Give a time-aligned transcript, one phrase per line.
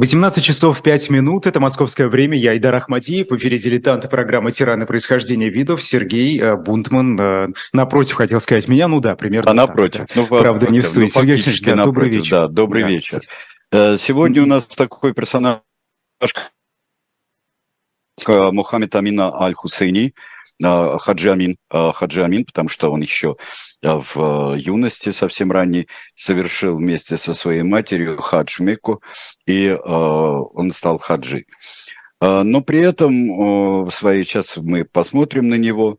[0.00, 4.86] 18 часов 5 минут, это московское время, я Идар Ахмадиев, в эфире «Дилетанты» программы «Тираны
[4.86, 9.68] происхождения видов», Сергей э, Бунтман, э, напротив, хотел сказать меня, ну да, примерно А так,
[9.68, 10.06] напротив, да.
[10.14, 11.04] ну, правда, не в студии.
[11.04, 12.30] Ну, Сергей Алексеевич, да, добрый вечер.
[12.30, 12.88] Да, добрый да.
[12.88, 13.20] вечер.
[13.72, 15.58] Э, сегодня у нас такой персонаж,
[18.26, 20.14] Мухаммед Амина Аль-Хусейни,
[20.62, 23.36] Хаджи Амин, Хаджи Амин, потому что он еще
[23.82, 29.02] в юности совсем ранней совершил вместе со своей матерью хадж Мекку,
[29.46, 31.46] и он стал хаджи.
[32.20, 35.98] Но при этом в своей сейчас мы посмотрим на него,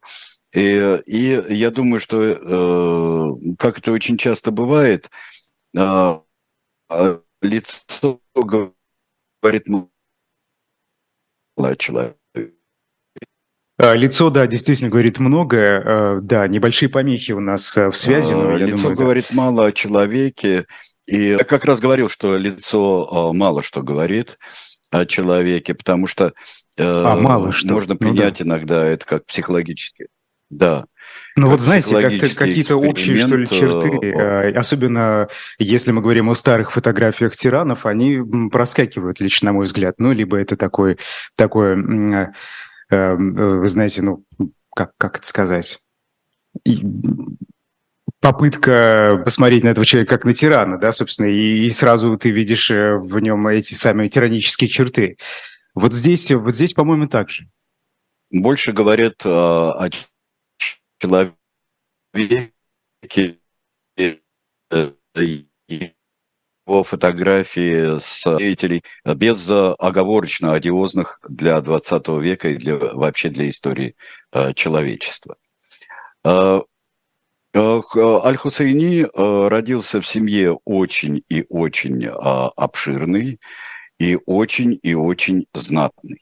[0.54, 5.10] и, и я думаю, что, как это очень часто бывает,
[5.74, 6.28] лицо
[8.36, 9.66] говорит
[11.78, 12.21] человек а,
[13.96, 15.84] лицо, да, действительно говорит многое.
[15.84, 18.34] А, да, небольшие помехи у нас а, в связи.
[18.34, 19.36] Но, лицо думаю, говорит да.
[19.36, 20.66] мало о человеке.
[21.08, 24.38] И я как раз говорил, что лицо мало что говорит
[24.92, 26.34] о человеке, потому что
[26.78, 27.74] а, мало что.
[27.74, 28.50] можно принять ну, да.
[28.56, 30.08] иногда это как психологически.
[30.50, 30.86] Да.
[31.36, 34.12] Ну вот знаете, как-то какие-то общие, что ли, черты,
[34.52, 38.20] особенно если мы говорим о старых фотографиях тиранов, они
[38.52, 39.96] проскакивают лично, на мой взгляд.
[39.98, 40.98] Ну, либо это такой,
[41.36, 42.28] такое э,
[42.92, 44.24] вы знаете, ну,
[44.76, 45.80] как, как это сказать?
[48.20, 52.70] Попытка посмотреть на этого человека как на тирана, да, собственно, и, и сразу ты видишь
[52.70, 55.18] э, в нем эти самые тиранические черты.
[55.74, 57.48] Вот здесь, вот здесь, по-моему, так же.
[58.30, 59.90] Больше говорят о, о
[61.00, 62.52] человеке
[63.98, 64.18] э,
[66.72, 73.96] его фотографии с деятелей безоговорочно одиозных для 20 века и для, вообще для истории
[74.32, 75.36] э, человечества.
[76.24, 76.62] Э,
[77.54, 79.08] э, Аль-Хусейни
[79.50, 83.40] родился в семье очень и очень обширной
[84.00, 86.20] и очень и очень знатной.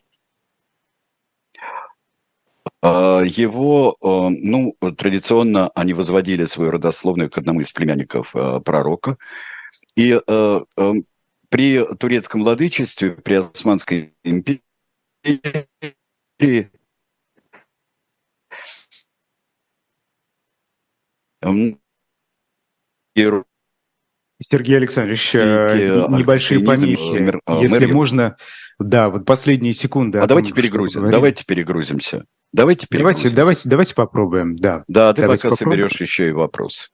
[2.81, 8.31] Его, ну, традиционно они возводили свою родословную к одному из племянников
[8.63, 9.17] пророка,
[9.99, 10.93] и э, э,
[11.49, 14.61] при турецком владычестве, при Османской империи
[24.41, 27.93] Сергей Александрович, э, небольшие помехи, мер, а, если мэр...
[27.93, 28.37] можно,
[28.79, 30.19] да, вот последние секунды.
[30.19, 32.23] А давайте перегрузим, давайте перегрузимся.
[32.53, 34.85] Давайте, давайте, давайте, давайте попробуем, да.
[34.87, 35.89] Да, ты давайте пока попробуем.
[35.89, 36.89] соберешь еще и вопрос.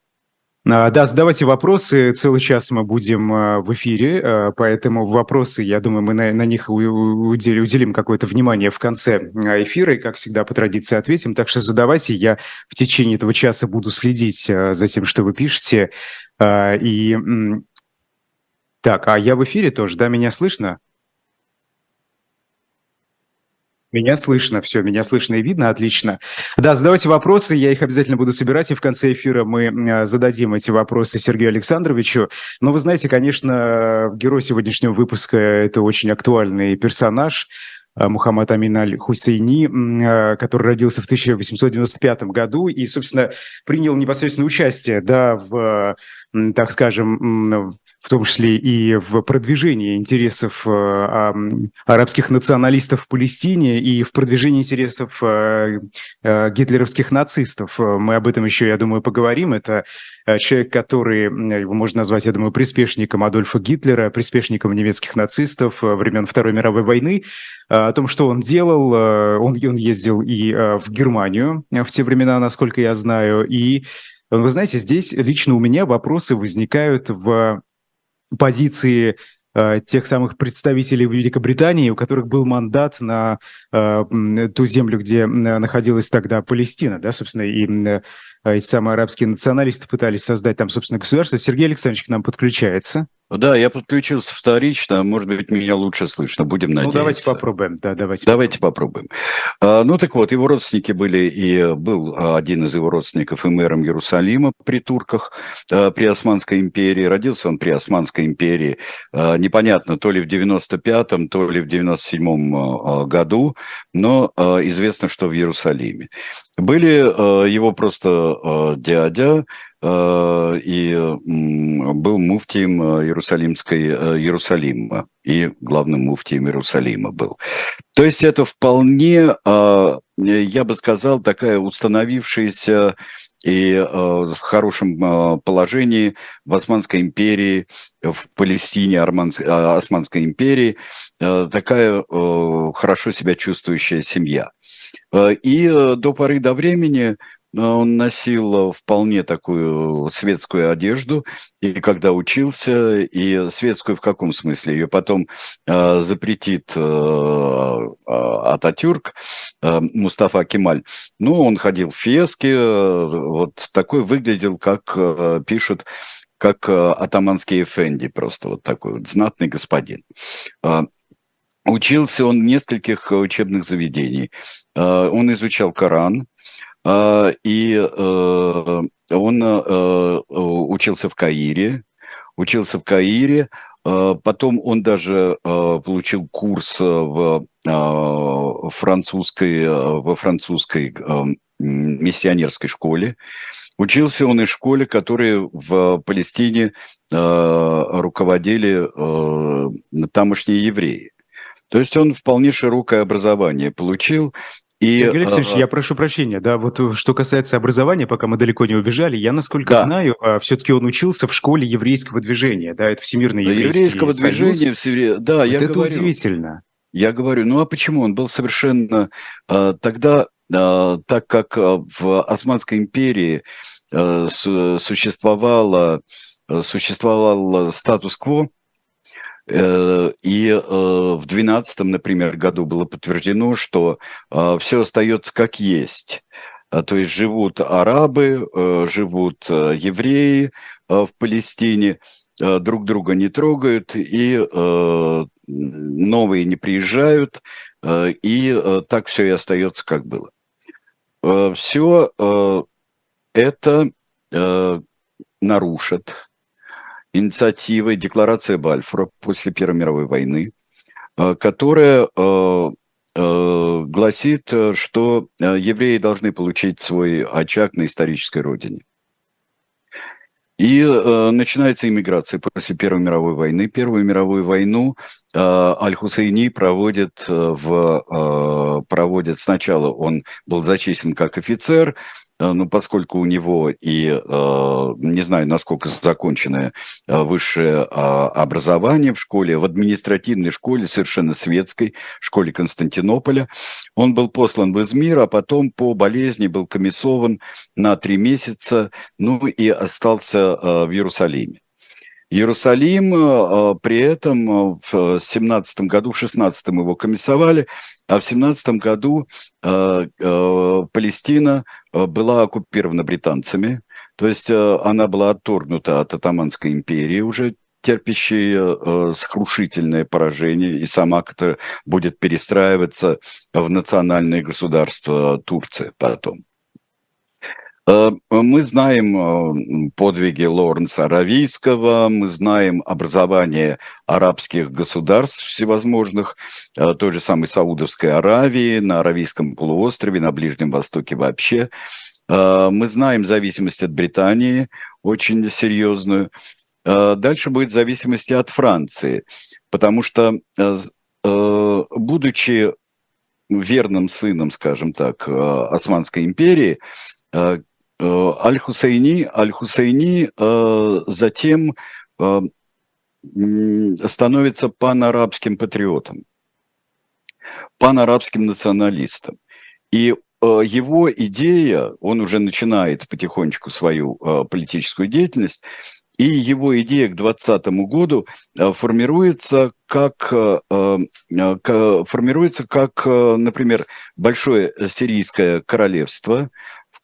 [0.68, 2.12] А, да, задавайте вопросы.
[2.12, 6.44] Целый час мы будем а, в эфире, а, поэтому вопросы, я думаю, мы на, на
[6.44, 9.18] них уделим, уделим какое-то внимание в конце
[9.62, 11.36] эфира и, как всегда, по традиции ответим.
[11.36, 12.14] Так что задавайте.
[12.14, 12.38] Я
[12.68, 15.90] в течение этого часа буду следить за тем, что вы пишете.
[16.44, 17.16] И
[18.80, 20.08] так, а я в эфире тоже, да?
[20.08, 20.78] Меня слышно?
[23.96, 26.18] Меня слышно, все, меня слышно и видно, отлично.
[26.58, 30.52] Да, задавайте вопросы, я их обязательно буду собирать, и в конце эфира мы э, зададим
[30.52, 32.28] эти вопросы Сергею Александровичу.
[32.60, 37.48] Но вы знаете, конечно, герой сегодняшнего выпуска– это очень актуальный персонаж,
[37.98, 43.30] э, Мухаммад Амин Аль-Хусейни, э, который родился в 1895 году и, собственно,
[43.64, 45.96] принял непосредственно участие да, в,
[46.54, 51.40] так скажем, в том числе и в продвижении интересов э,
[51.86, 55.80] арабских националистов в Палестине и в продвижении интересов э,
[56.22, 57.80] э, гитлеровских нацистов.
[57.80, 59.54] Мы об этом еще, я думаю, поговорим.
[59.54, 59.84] Это
[60.38, 66.52] человек, который, его можно назвать, я думаю, приспешником Адольфа Гитлера, приспешником немецких нацистов времен Второй
[66.52, 67.24] мировой войны.
[67.68, 72.80] О том, что он делал, он, он ездил и в Германию в те времена, насколько
[72.80, 73.84] я знаю, и
[74.30, 77.62] вы знаете, здесь лично у меня вопросы возникают в
[78.36, 79.16] позиции
[79.54, 83.38] э, тех самых представителей Великобритании, у которых был мандат на
[83.72, 84.04] э,
[84.54, 88.00] ту землю, где находилась тогда Палестина, да, собственно, и
[88.44, 91.36] эти самые арабские националисты пытались создать там, собственно, государство.
[91.36, 93.08] Сергей Александрович к нам подключается.
[93.28, 96.96] Да, я подключился вторично, может быть, меня лучше слышно, будем надеяться.
[96.96, 98.24] Ну, давайте попробуем, да, давайте.
[98.24, 99.08] Давайте попробуем.
[99.60, 103.84] А, ну, так вот, его родственники были, и был один из его родственников и мэром
[103.84, 105.32] Иерусалима при турках,
[105.72, 107.02] а, при Османской империи.
[107.02, 108.78] Родился он при Османской империи,
[109.12, 113.56] а, непонятно, то ли в 95-м, то ли в 97-м а, году,
[113.92, 116.08] но а, известно, что в Иерусалиме.
[116.56, 119.44] Были а, его просто а, дядя,
[119.75, 119.75] Э,
[120.64, 121.16] и
[121.94, 127.38] был муфтием э, Иерусалимской э, Иерусалима и главным муфтием Иерусалима был.
[127.94, 132.94] То есть это вполне, я бы сказал, такая установившаяся
[133.44, 137.66] и э, в хорошем э, положении в Османской империи,
[138.02, 140.76] в Палестине, Османской империи,
[141.18, 144.50] такая хорошо себя чувствующая семья.
[145.12, 147.16] И до поры до времени
[147.56, 151.24] он носил вполне такую светскую одежду,
[151.60, 154.74] и когда учился, и светскую в каком смысле?
[154.74, 155.26] Ее потом
[155.66, 159.14] э, запретит э, Ататюрк,
[159.62, 160.82] э, Мустафа Кемаль.
[161.18, 165.86] Ну, он ходил в феске, э, вот такой выглядел, как э, пишут,
[166.38, 170.02] как э, атаманский эфенди, просто вот такой вот знатный господин.
[170.62, 170.82] Э,
[171.68, 174.30] Учился он в нескольких учебных заведений.
[174.76, 176.35] Он изучал Коран, а,
[176.86, 181.82] и э, он э, учился в Каире,
[182.36, 183.48] учился в Каире,
[183.84, 187.44] а, потом он даже э, получил курс в
[188.70, 190.94] французской, во французской
[191.58, 193.16] миссионерской школе.
[193.78, 196.72] Учился он и в школе, которые в Палестине
[197.10, 198.88] руководили
[200.12, 201.10] тамошние евреи.
[201.68, 204.32] То есть он вполне широкое образование получил,
[204.80, 205.58] и, Сергей Алексеевич, а...
[205.58, 209.32] я прошу прощения, да, вот э, что касается образования, пока мы далеко не убежали, я,
[209.32, 209.84] насколько да.
[209.84, 214.58] знаю, а, все-таки он учился в школе еврейского движения, да, это Всемирное еврейский Еврейского союз.
[214.58, 215.20] движения, в...
[215.20, 215.90] да, вот я это говорю.
[215.90, 216.62] удивительно.
[216.92, 218.02] Я говорю, ну а почему?
[218.02, 219.08] Он был совершенно
[219.48, 223.42] а, тогда, так как в Османской империи
[223.90, 226.02] существовало,
[226.62, 228.48] существовал статус-кво, Э,
[229.48, 233.98] и э, в 2012, например, году было подтверждено, что
[234.30, 236.24] э, все остается как есть.
[236.68, 238.48] То есть живут арабы,
[238.90, 240.50] живут евреи
[240.88, 242.00] в Палестине,
[242.38, 244.44] друг друга не трогают, и
[245.46, 247.40] новые не приезжают,
[247.86, 250.28] и так все и остается, как было.
[251.54, 252.66] Все
[253.32, 253.90] это
[255.40, 256.28] нарушат
[257.16, 260.52] инициативой Декларация Бальфура после Первой мировой войны,
[261.16, 262.70] э, которая э,
[263.14, 268.80] э, гласит, что евреи должны получить свой очаг на исторической родине.
[270.58, 273.68] И э, начинается иммиграция после Первой мировой войны.
[273.68, 274.96] Первую мировую войну
[275.34, 281.94] э, Аль-Хусейни проводит, в, э, проводит сначала, он был зачислен как офицер,
[282.38, 286.72] ну, поскольку у него и, э, не знаю, насколько законченное
[287.06, 293.48] э, высшее а, образование в школе, в административной школе, совершенно светской, школе Константинополя,
[293.94, 297.40] он был послан в Измир, а потом по болезни был комиссован
[297.74, 301.60] на три месяца, ну и остался в Иерусалиме.
[302.28, 307.68] Иерусалим э, при этом в 17 году, в 16 его комиссовали,
[308.08, 309.26] а в 17 году
[309.62, 313.82] э, э, Палестина была оккупирована британцами,
[314.16, 321.58] то есть она была отторгнута от Атаманской империи уже терпящие сокрушительное поражение, и сама, которая
[321.84, 323.18] будет перестраиваться
[323.52, 326.45] в национальное государство Турции потом.
[327.88, 336.36] Э, мы знаем э, подвиги Лоренса Аравийского, мы знаем образование арабских государств всевозможных,
[336.76, 341.70] э, той же самой Саудовской Аравии, на Аравийском полуострове, на Ближнем Востоке вообще.
[342.28, 344.66] Мы знаем зависимость от Британии,
[345.04, 346.32] очень серьезную.
[346.84, 349.22] Дальше будет зависимость от Франции,
[349.70, 350.34] потому что,
[351.22, 352.74] будучи
[353.48, 356.80] верным сыном, скажем так, Османской империи,
[358.00, 361.74] Аль-Хусейни, Аль-Хусейни э, затем
[362.18, 362.40] э,
[364.04, 366.24] становится панарабским патриотом,
[367.78, 369.38] панарабским националистом.
[369.90, 374.16] И его идея, он уже начинает потихонечку свою
[374.50, 375.62] политическую деятельность,
[376.18, 386.50] и его идея к 2020 году формируется как, формируется как, например, большое сирийское королевство,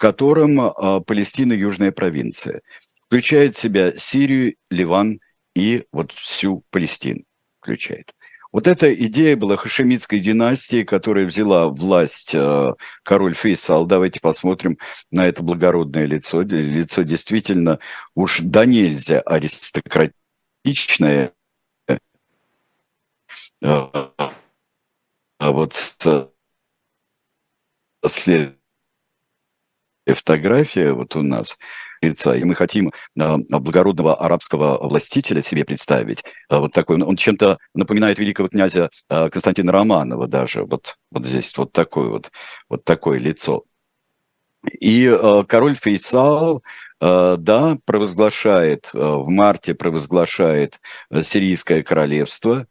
[0.02, 2.62] в котором а, Палестина южная провинция.
[3.06, 5.20] Включает в себя Сирию, Ливан
[5.54, 7.22] и вот всю Палестину
[7.60, 8.12] включает.
[8.50, 12.72] Вот эта идея была хашемитской династии, которая взяла власть э,
[13.04, 13.86] король Фейсал.
[13.86, 14.76] Давайте посмотрим
[15.12, 16.42] на это благородное лицо.
[16.42, 17.78] Лицо действительно
[18.16, 21.32] уж до нельзя аристократичное.
[21.88, 21.98] Э,
[23.62, 25.74] а вот
[28.08, 28.61] след
[30.06, 31.56] фотография вот у нас
[32.02, 36.22] лица, и мы хотим а, благородного арабского властителя себе представить.
[36.48, 41.56] А, вот такой, он чем-то напоминает великого князя а, Константина Романова даже, вот, вот здесь
[41.56, 42.30] вот такое вот,
[42.68, 43.64] вот такое лицо.
[44.80, 45.10] И
[45.48, 46.62] король Фейсал,
[47.00, 50.78] да, провозглашает, в марте провозглашает
[51.22, 52.68] сирийское королевство,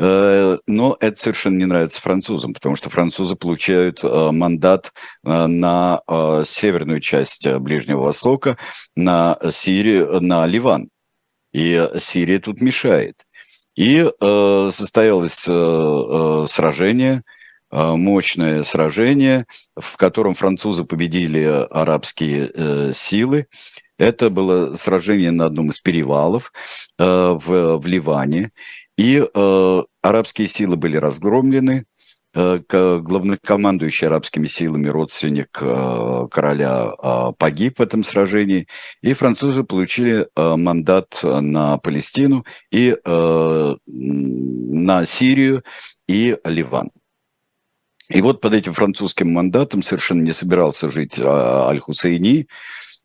[0.00, 4.92] но это совершенно не нравится французам, потому что французы получают мандат
[5.22, 6.00] на
[6.44, 8.56] северную часть Ближнего Востока,
[8.96, 10.88] на Сирию, на Ливан.
[11.52, 13.24] И Сирия тут мешает.
[13.76, 17.22] И э, состоялось э, э, сражение,
[17.70, 23.46] э, мощное сражение, в котором французы победили арабские э, силы.
[23.98, 26.52] Это было сражение на одном из перевалов
[26.98, 28.50] э, в, в Ливане.
[29.00, 31.86] И э, арабские силы были разгромлены,
[32.32, 38.68] Э, главнокомандующий арабскими силами родственник э, короля э, погиб в этом сражении,
[39.02, 45.64] и французы получили мандат на Палестину и на Сирию
[46.06, 46.92] и Ливан.
[48.08, 52.46] И вот под этим французским мандатом совершенно не собирался жить Аль-Хусейни,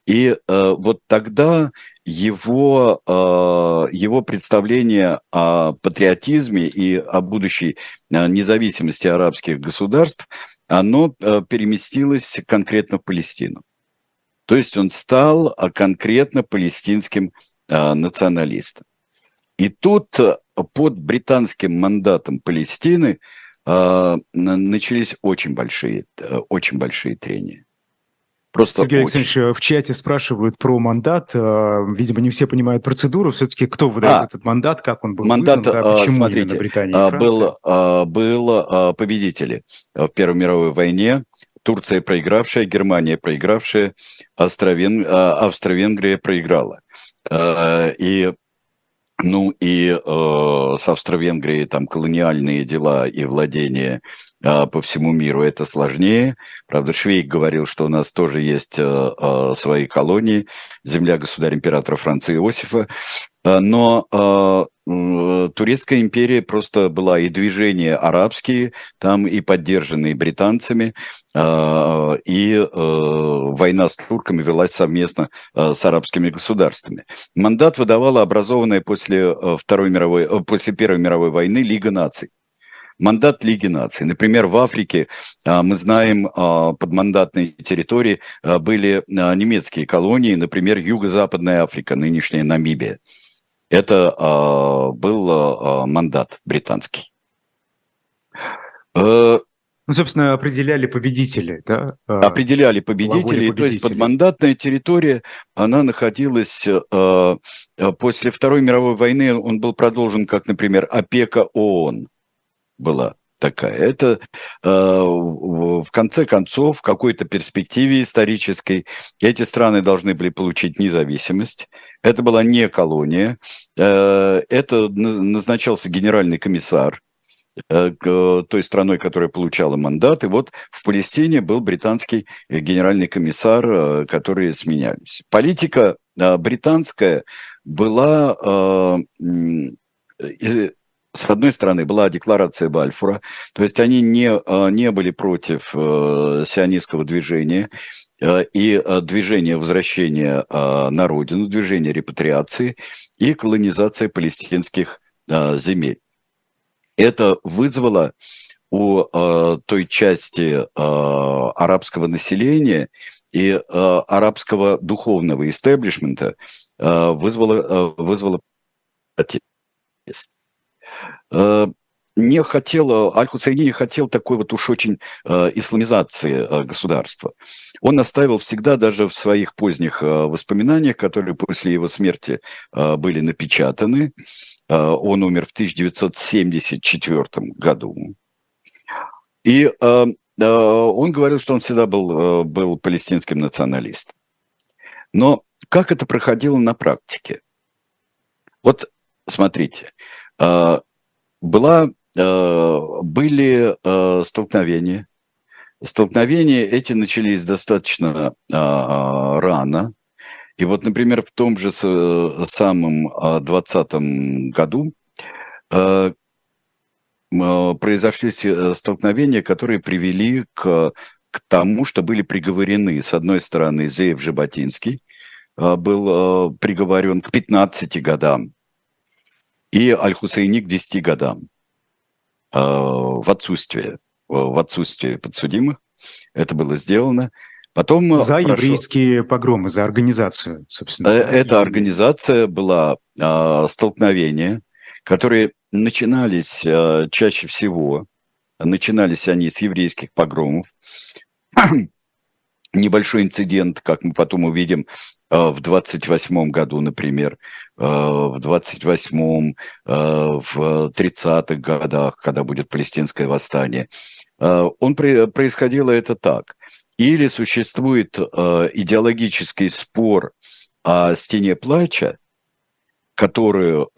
[0.06, 1.72] и э, вот тогда
[2.06, 7.78] его, э, его представление о патриотизме и о будущей
[8.12, 10.28] э, независимости арабских государств,
[10.68, 13.64] оно э, переместилось конкретно в Палестину.
[14.46, 17.32] То есть он стал конкретно палестинским
[17.68, 18.86] националистом.
[19.58, 20.20] И тут
[20.54, 23.20] под британским мандатом Палестины
[23.66, 26.06] начались очень большие,
[26.50, 27.65] очень большие трения.
[28.56, 29.20] Просто Сергей очень...
[29.20, 31.32] Александрович, в чате спрашивают про мандат.
[31.34, 33.32] Э, видимо, не все понимают процедуру.
[33.32, 36.56] Все-таки кто выдает а, этот мандат, как он был мандат, выдан, да, а, почему смотрите,
[36.56, 37.58] Британия Был,
[38.06, 41.26] был победители в Первой мировой войне.
[41.64, 43.94] Турция проигравшая, Германия проигравшая,
[44.38, 45.06] Австро-Вен...
[45.06, 46.80] Австро-Венгрия проиграла.
[47.30, 48.34] И
[49.24, 54.02] ну и э, с Австро-Венгрией там колониальные дела и владения
[54.44, 56.36] э, по всему миру это сложнее.
[56.68, 60.48] Правда, Швейк говорил, что у нас тоже есть э, э, свои колонии,
[60.84, 62.88] земля государя-императора Франца Иосифа.
[63.46, 64.66] Э, но э,
[65.56, 70.94] Турецкая империя просто была и движения арабские, там и поддержанные британцами,
[71.34, 77.06] э, и война с турками велась совместно с арабскими государствами.
[77.36, 82.30] Мандат выдавала образованная после, Второй мировой, после Первой мировой войны Лига наций
[83.00, 84.06] мандат Лиги наций.
[84.06, 85.08] Например, в Африке
[85.46, 93.00] мы знаем, под мандатной территории были немецкие колонии, например, Юго-Западная Африка, нынешняя Намибия.
[93.75, 97.12] Это э, был э, мандат британский.
[98.96, 99.39] Э,
[99.88, 101.98] ну, собственно, определяли победителей, да?
[102.08, 105.24] Определяли победителей, то есть подмандатная территория,
[105.55, 107.38] она находилась э,
[108.00, 112.08] после Второй мировой войны, он был продолжен, как, например, опека ООН
[112.77, 113.74] была такая.
[113.74, 114.20] Это
[114.63, 118.86] э, в конце концов, в какой-то перспективе исторической,
[119.22, 121.68] эти страны должны были получить независимость.
[122.04, 123.38] Это была не колония.
[123.77, 127.01] Э, это назначался генеральный комиссар
[127.70, 130.24] э, той страной, которая получала мандат.
[130.24, 135.24] И вот в Палестине был британский генеральный комиссар, э, которые сменялись.
[135.30, 137.24] Политика э, британская
[137.63, 138.98] была э,
[141.16, 143.22] с одной стороны, была декларация Бальфура,
[143.54, 147.70] то есть они не, э, не были против э, сионистского движения
[148.22, 152.76] э, и движения возвращения на родину, движения репатриации
[153.18, 156.00] и колонизации палестинских земель.
[156.98, 158.14] Это вызвало
[158.72, 159.04] у
[159.66, 162.90] той части арабского населения
[163.32, 166.36] и арабского духовного истеблишмента
[166.78, 168.40] вызвало, вызвало
[169.16, 170.36] протест.
[171.32, 171.68] Э,
[172.18, 177.34] не хотел, Аль-Хусейни не хотел такой вот уж очень э, исламизации э, государства.
[177.82, 182.40] Он оставил всегда, даже в своих поздних э, воспоминаниях, которые после его смерти
[182.74, 184.14] э, были напечатаны,
[184.70, 187.25] э, он умер в 1974
[187.58, 188.16] году.
[189.44, 190.06] И э,
[190.40, 194.16] э, он говорил, что он всегда был, э, был палестинским националистом.
[195.12, 197.42] Но как это проходило на практике?
[198.64, 198.90] Вот
[199.28, 199.92] смотрите, э,
[201.46, 205.08] была, э, были э, столкновения.
[205.84, 209.94] Столкновения эти начались достаточно а, рано.
[210.58, 214.94] И вот, например, в том же самом 2020 году
[215.70, 216.13] э,
[217.30, 218.32] произошли
[218.74, 220.94] столкновения, которые привели к,
[221.30, 225.04] к тому, что были приговорены, с одной стороны, Зеев Жаботинский,
[225.58, 228.55] был приговорен к 15 годам
[229.75, 231.50] и Аль-Хусейни к 10 годам
[232.51, 235.82] а, в отсутствие, в отсутствие подсудимых.
[236.34, 237.29] Это было сделано.
[237.74, 238.51] Потом за прошло...
[238.51, 241.10] еврейские погромы, за организацию, собственно.
[241.10, 244.62] Эта организация была э, столкновения,
[245.03, 248.05] которые начинались э, чаще всего,
[248.60, 250.74] начинались они с еврейских погромов.
[252.74, 254.88] Небольшой инцидент, как мы потом увидим,
[255.29, 259.55] э, в 28 году, например, э, в 28-м,
[259.86, 263.89] э, в 30-х годах, когда будет палестинское восстание.
[264.38, 266.58] Он происходило это так.
[266.98, 270.34] Или существует идеологический спор
[270.84, 272.17] о стене плача,
[273.15, 273.89] которую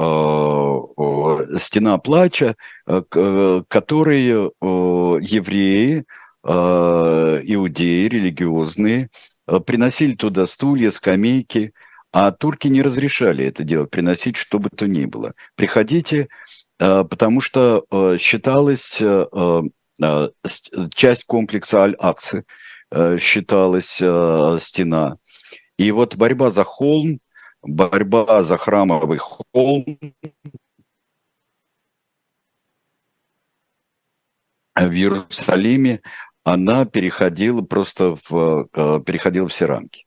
[1.57, 2.55] стена плача,
[2.86, 6.05] которые евреи
[6.50, 9.10] Э, иудеи религиозные
[9.48, 11.74] э, приносили туда стулья, скамейки,
[12.12, 15.34] а турки не разрешали это делать, приносить что бы то ни было.
[15.56, 16.28] Приходите,
[16.80, 17.86] э, потому что
[18.20, 19.02] считалось,
[20.96, 22.46] часть комплекса Аль-Аксы
[23.20, 24.02] считалась
[24.64, 25.18] стена.
[25.78, 27.20] И вот борьба за холм,
[27.62, 30.00] борьба за храмовый холм
[34.86, 36.02] в Иерусалиме
[36.44, 40.06] она переходила просто в, э, переходила все рамки.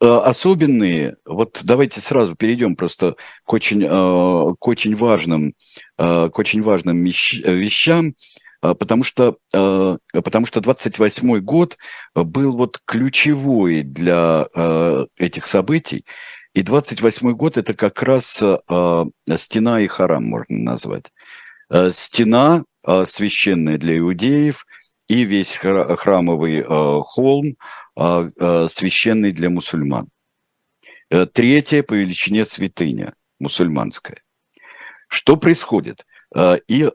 [0.00, 5.54] Э, э, особенные, вот давайте сразу перейдем просто к очень, к очень важным,
[5.96, 8.14] к очень важным вещам,
[8.60, 11.78] потому что, потому что 28 год
[12.14, 14.46] был вот ключевой для
[15.16, 16.04] этих событий,
[16.54, 18.42] и 28 год это как раз
[19.36, 21.12] стена и харам, можно назвать.
[21.90, 24.64] Стена Э, священная для иудеев,
[25.08, 27.56] и весь храмовый э, холм
[27.96, 30.08] э, священный для мусульман.
[31.32, 34.22] Третья по величине святыня мусульманская.
[35.08, 36.04] Что происходит?
[36.68, 36.92] И,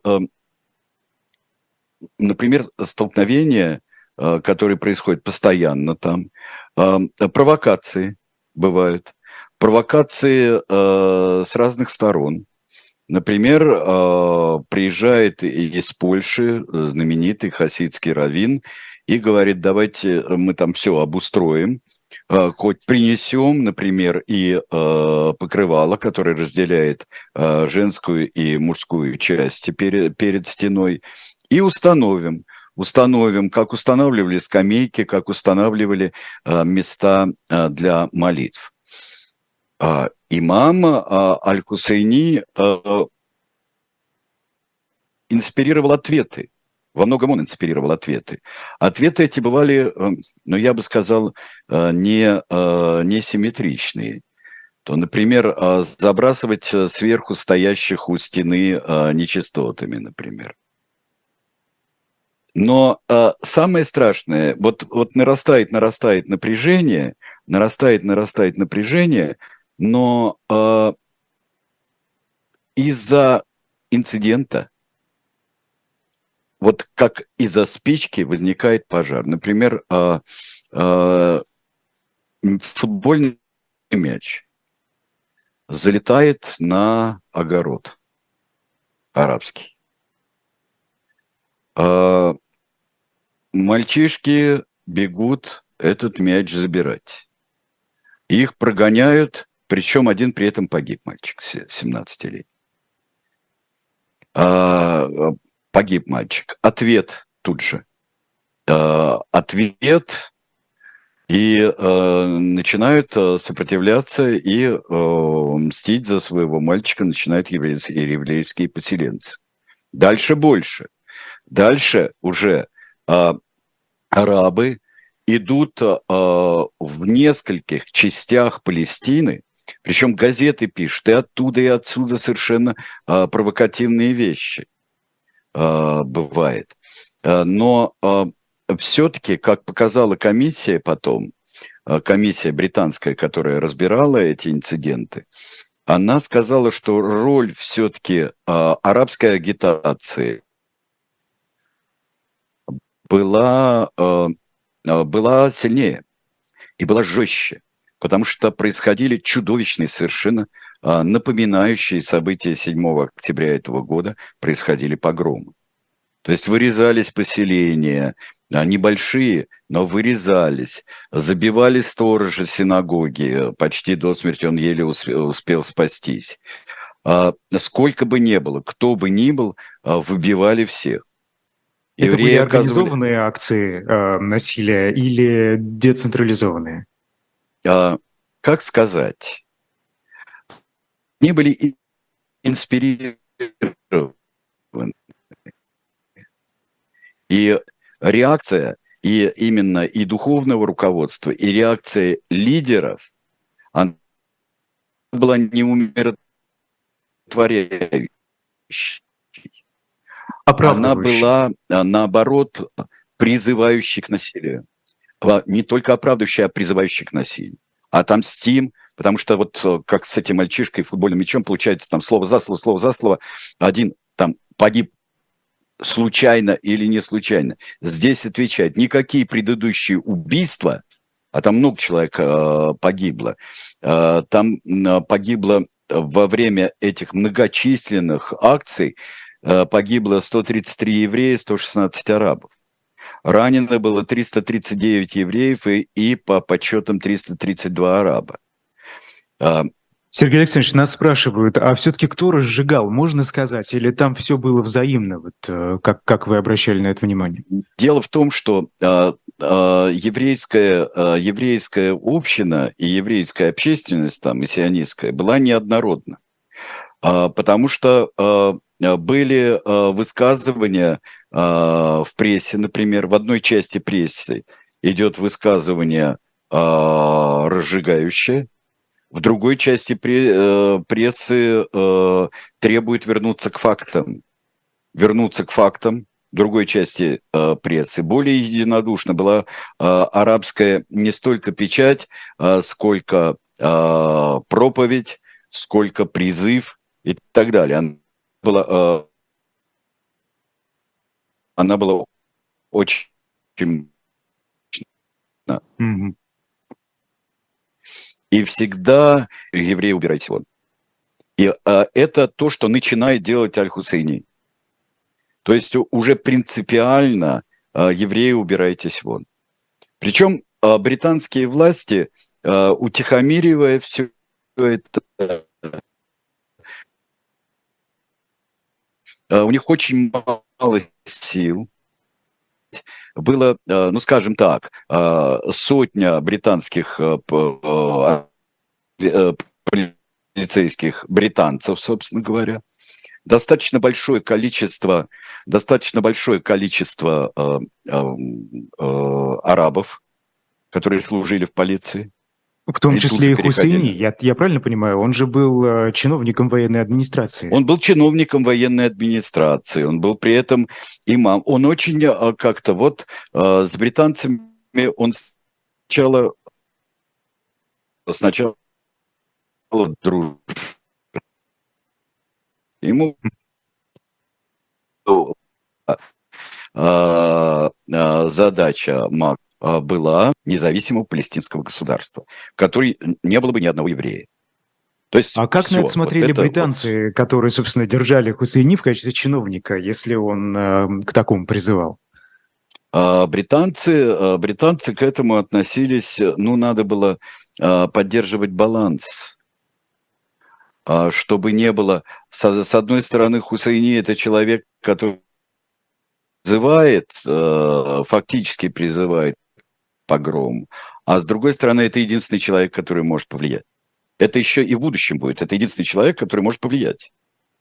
[2.19, 3.81] например, столкновения,
[4.15, 6.29] которые происходят постоянно там,
[6.75, 8.17] провокации
[8.53, 9.15] бывают,
[9.57, 10.61] провокации
[11.43, 12.45] с разных сторон–
[13.13, 18.63] Например, а, приезжает из Польши знаменитый хасидский раввин
[19.05, 21.81] и говорит, давайте мы там все обустроим,
[22.27, 30.47] а, хоть принесем, например, и а, покрывало, которое разделяет женскую и мужскую части перед, перед
[30.47, 31.03] стеной,
[31.49, 32.45] и установим.
[32.75, 36.13] Установим, как устанавливали скамейки, как устанавливали
[36.47, 38.72] места для молитв.
[39.79, 42.43] Имам Аль-Хусейни
[45.29, 46.49] инспирировал ответы.
[46.93, 48.41] Во многом он инспирировал ответы.
[48.79, 49.91] Ответы эти бывали,
[50.45, 51.33] ну, я бы сказал,
[51.67, 52.43] не,
[53.03, 54.21] не симметричные.
[54.83, 58.81] То, например, забрасывать сверху стоящих у стены
[59.13, 60.55] нечистотами, например.
[62.53, 63.01] Но
[63.41, 67.15] самое страшное, вот, вот нарастает, нарастает напряжение,
[67.47, 69.37] нарастает, нарастает напряжение–
[69.77, 70.93] но э,
[72.75, 73.43] из-за
[73.91, 74.69] инцидента,
[76.59, 79.25] вот как из-за спички возникает пожар.
[79.25, 80.19] Например, э,
[80.71, 81.41] э,
[82.61, 83.39] футбольный
[83.91, 84.47] мяч
[85.67, 87.97] залетает на огород
[89.13, 89.77] арабский.
[91.75, 92.33] Э,
[93.51, 97.29] мальчишки бегут этот мяч забирать.
[98.27, 102.45] Их прогоняют причем один при этом погиб, мальчик 17-летний.
[104.35, 105.07] А,
[105.71, 106.57] погиб мальчик.
[106.61, 107.85] Ответ тут же.
[108.67, 110.33] А, ответ
[111.29, 119.37] и э, начинают э, сопротивляться и э, мстить за своего мальчика начинают еврейские поселенцы.
[119.93, 120.89] Дальше больше.
[121.45, 122.67] Дальше уже
[123.07, 123.33] э,
[124.09, 124.79] арабы
[125.25, 129.43] идут э, в нескольких частях Палестины,
[129.81, 134.67] причем газеты пишут и оттуда, и отсюда совершенно а, провокативные вещи
[135.53, 136.75] а, бывает.
[137.23, 138.27] А, но а,
[138.77, 141.31] все-таки, как показала комиссия потом,
[141.85, 145.25] а, комиссия британская, которая разбирала эти инциденты,
[145.85, 150.43] она сказала, что роль все-таки а, арабской агитации
[153.09, 154.27] была, а,
[154.87, 156.03] а была сильнее
[156.77, 157.61] и была жестче
[158.03, 160.47] потому что происходили чудовищные совершенно
[160.81, 165.53] а, напоминающие события 7 октября этого года, происходили погромы.
[166.21, 168.15] То есть вырезались поселения,
[168.53, 176.39] а, небольшие, но вырезались, забивали сторожа синагоги, почти до смерти он еле успел, спастись.
[177.05, 181.05] А, сколько бы ни было, кто бы ни был, выбивали всех.
[181.95, 186.85] Это были организованные акции э, насилия или децентрализованные?
[187.65, 187.97] Э,
[188.41, 189.45] как сказать?
[191.21, 191.75] Они были
[192.43, 193.17] инспирированы.
[197.29, 197.59] И
[198.01, 203.11] реакция и именно и духовного руководства, и реакция лидеров,
[203.71, 203.95] она
[205.11, 208.09] была не умиротворяющей.
[210.45, 212.71] Она была, а, наоборот,
[213.17, 214.65] призывающей к насилию.
[215.45, 217.57] Не только оправдывающая, а призывающая к насилию.
[217.91, 222.39] Отомстим, потому что вот э, как с этим мальчишкой футбольным мячом получается там слово за
[222.39, 223.19] слово, слово за слово.
[223.59, 224.91] Один там погиб
[225.81, 227.57] случайно или не случайно.
[227.81, 230.83] Здесь отвечает, никакие предыдущие убийства,
[231.31, 233.35] а там много человек э, погибло,
[233.81, 238.95] э, там э, погибло во время этих многочисленных акций
[239.43, 242.51] Э, погибло 133 еврея, 116 арабов.
[243.23, 248.37] Ранено было 339 евреев и, и по подсчетам 332 араба.
[249.39, 249.63] А,
[250.15, 255.19] Сергей Александрович, нас спрашивают, а все-таки кто разжигал, можно сказать, или там все было взаимно,
[255.19, 257.43] вот, э, как, как вы обращали на это внимание?
[257.79, 264.45] Дело в том, что а, а, еврейская, а, еврейская община и еврейская общественность, там, и
[264.45, 266.19] сионистская, была неоднородна,
[267.01, 268.59] а, потому что а,
[268.97, 270.99] были э, высказывания
[271.31, 274.43] э, в прессе, например, в одной части прессы
[274.81, 276.17] идет высказывание
[276.51, 278.47] разжигающее,
[279.09, 281.65] в другой части прессы
[282.59, 284.21] требует вернуться к фактам.
[284.93, 288.03] Вернуться к фактам, другой части прессы.
[288.03, 289.45] Более единодушно была
[289.79, 292.07] арабская не столько печать,
[292.61, 295.19] сколько проповедь,
[295.49, 297.97] сколько призыв и так далее
[298.43, 299.05] была, э,
[301.55, 302.05] она была
[302.71, 303.09] очень
[305.47, 306.15] mm-hmm.
[308.31, 310.43] И всегда евреи убирайте вон.
[311.37, 314.23] И а, это то, что начинает делать Аль-Хусейни.
[315.43, 319.25] То есть уже принципиально а, евреи убирайтесь вон.
[319.99, 322.09] Причем а, британские власти,
[322.43, 324.09] а, утихомиривая все
[324.57, 325.01] это,
[329.41, 331.67] у них очень мало сил.
[333.15, 336.99] Было, э, ну скажем так, э, сотня британских
[340.35, 342.61] полицейских британцев, собственно говоря,
[343.25, 345.07] достаточно большое количество,
[345.45, 348.03] достаточно большое количество э, э,
[348.79, 350.01] э, арабов,
[350.69, 352.11] которые служили в полиции.
[352.65, 356.47] В том и числе и Хусейни, я, я правильно понимаю, он же был э, чиновником
[356.47, 357.51] военной администрации.
[357.51, 360.69] Он был чиновником военной администрации, он был при этом
[361.05, 361.43] имам.
[361.45, 364.39] Он очень э, как-то вот э, с британцами
[364.95, 365.11] он
[365.89, 366.33] сначала
[368.09, 368.55] сначала
[370.01, 370.41] дружил.
[372.81, 373.17] Ему
[378.29, 384.27] задача Мак была независимого палестинского государства, в которой не было бы ни одного еврея.
[385.09, 387.15] То есть а как все, на это смотрели вот это британцы, вот...
[387.15, 391.99] которые, собственно, держали Хусейни в качестве чиновника, если он э, к такому призывал?
[392.91, 397.19] А, британцы, а, британцы к этому относились, ну, надо было
[397.61, 399.37] а, поддерживать баланс,
[400.85, 402.03] а, чтобы не было...
[402.31, 405.21] С, с одной стороны, Хусейни– это человек, который
[406.43, 409.35] призывает, э, фактически призывает
[410.13, 410.67] погром.
[411.05, 413.63] А с другой стороны, это единственный человек, который может повлиять.
[414.19, 415.41] Это еще и в будущем будет.
[415.41, 417.11] Это единственный человек, который может повлиять.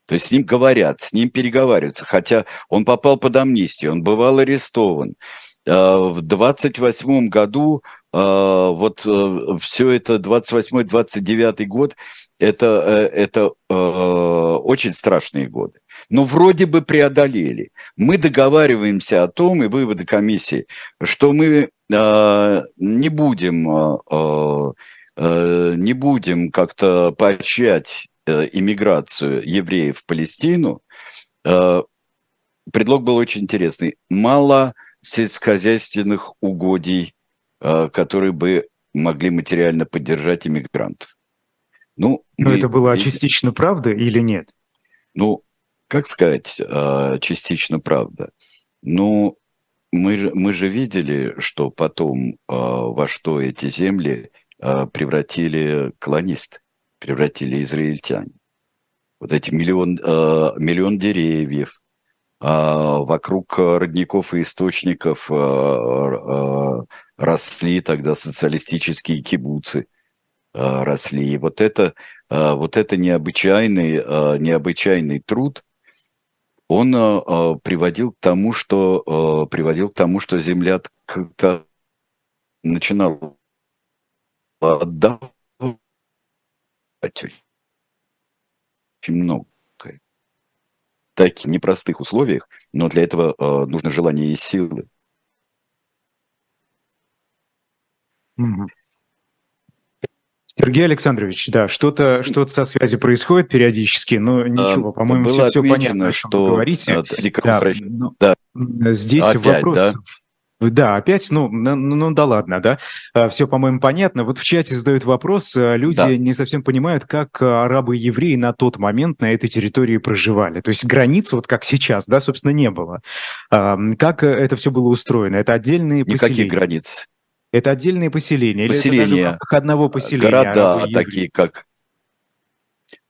[0.06, 2.04] То есть с ним говорят, с ним переговариваются.
[2.04, 5.14] Хотя он попал под амнистию, он бывал арестован.
[5.66, 11.96] А, в 28 году а, вот э, все это 28-29 год,
[12.38, 15.78] это, э, это э, очень страшные годы.
[16.12, 17.70] Но вроде бы преодолели.
[17.96, 20.66] Мы договариваемся о том, и выводы комиссии,
[21.02, 23.64] что мы а, не будем,
[25.16, 30.82] не будем как-то поощрять иммиграцию евреев в Палестину.
[31.42, 33.96] Предлог был очень интересный.
[34.10, 37.14] Мало сельскохозяйственных угодий,
[37.58, 41.16] которые бы могли материально поддержать иммигрантов.
[41.96, 44.50] Ну, Но мы, это было частично правда или нет?
[45.14, 45.42] Ну,
[45.92, 48.30] как сказать, а, частично правда.
[48.80, 49.36] Ну,
[49.92, 56.60] мы же, мы же видели, что потом а, во что эти земли превратили колонисты,
[56.98, 58.30] превратили израильтяне.
[59.20, 61.82] Вот эти миллион, миллион деревьев,
[62.38, 65.28] вокруг родников и источников
[67.16, 69.88] росли тогда социалистические кибуцы,
[70.54, 71.32] росли.
[71.32, 71.94] И вот это,
[72.30, 75.64] вот это необычайный, необычайный труд,
[76.74, 81.66] он приводил к тому, что приводил к тому, что земля как-то
[82.62, 83.36] начинала
[84.60, 85.32] отдавать
[89.02, 89.46] очень много.
[91.12, 94.88] В таких непростых условиях, но для этого э, нужно желание и силы.
[100.62, 105.60] Сергей Александрович, да, что-то что со связью происходит периодически, но ничего, а, по-моему, все, все
[105.60, 106.44] понятно, о чем что...
[106.44, 107.02] вы говорите.
[107.02, 108.36] Да, ну, да.
[108.94, 109.94] Здесь Опять, вопрос да?
[110.60, 112.78] Да, опять, ну, ну, ну да ладно, да.
[113.14, 114.22] А, Все, по-моему, понятно.
[114.22, 116.16] Вот в чате задают вопрос, люди да.
[116.16, 120.60] не совсем понимают, как арабы и евреи на тот момент на этой территории проживали.
[120.60, 123.00] То есть границ, вот как сейчас, да, собственно, не было.
[123.50, 125.36] Как это все было устроено?
[125.36, 126.44] Это отдельные Никаких поселения?
[126.44, 127.08] Никаких границ.
[127.52, 128.66] Это отдельные поселения?
[128.66, 129.04] Поселения.
[129.04, 130.30] Или это даже одного поселения?
[130.30, 131.66] Города такие, как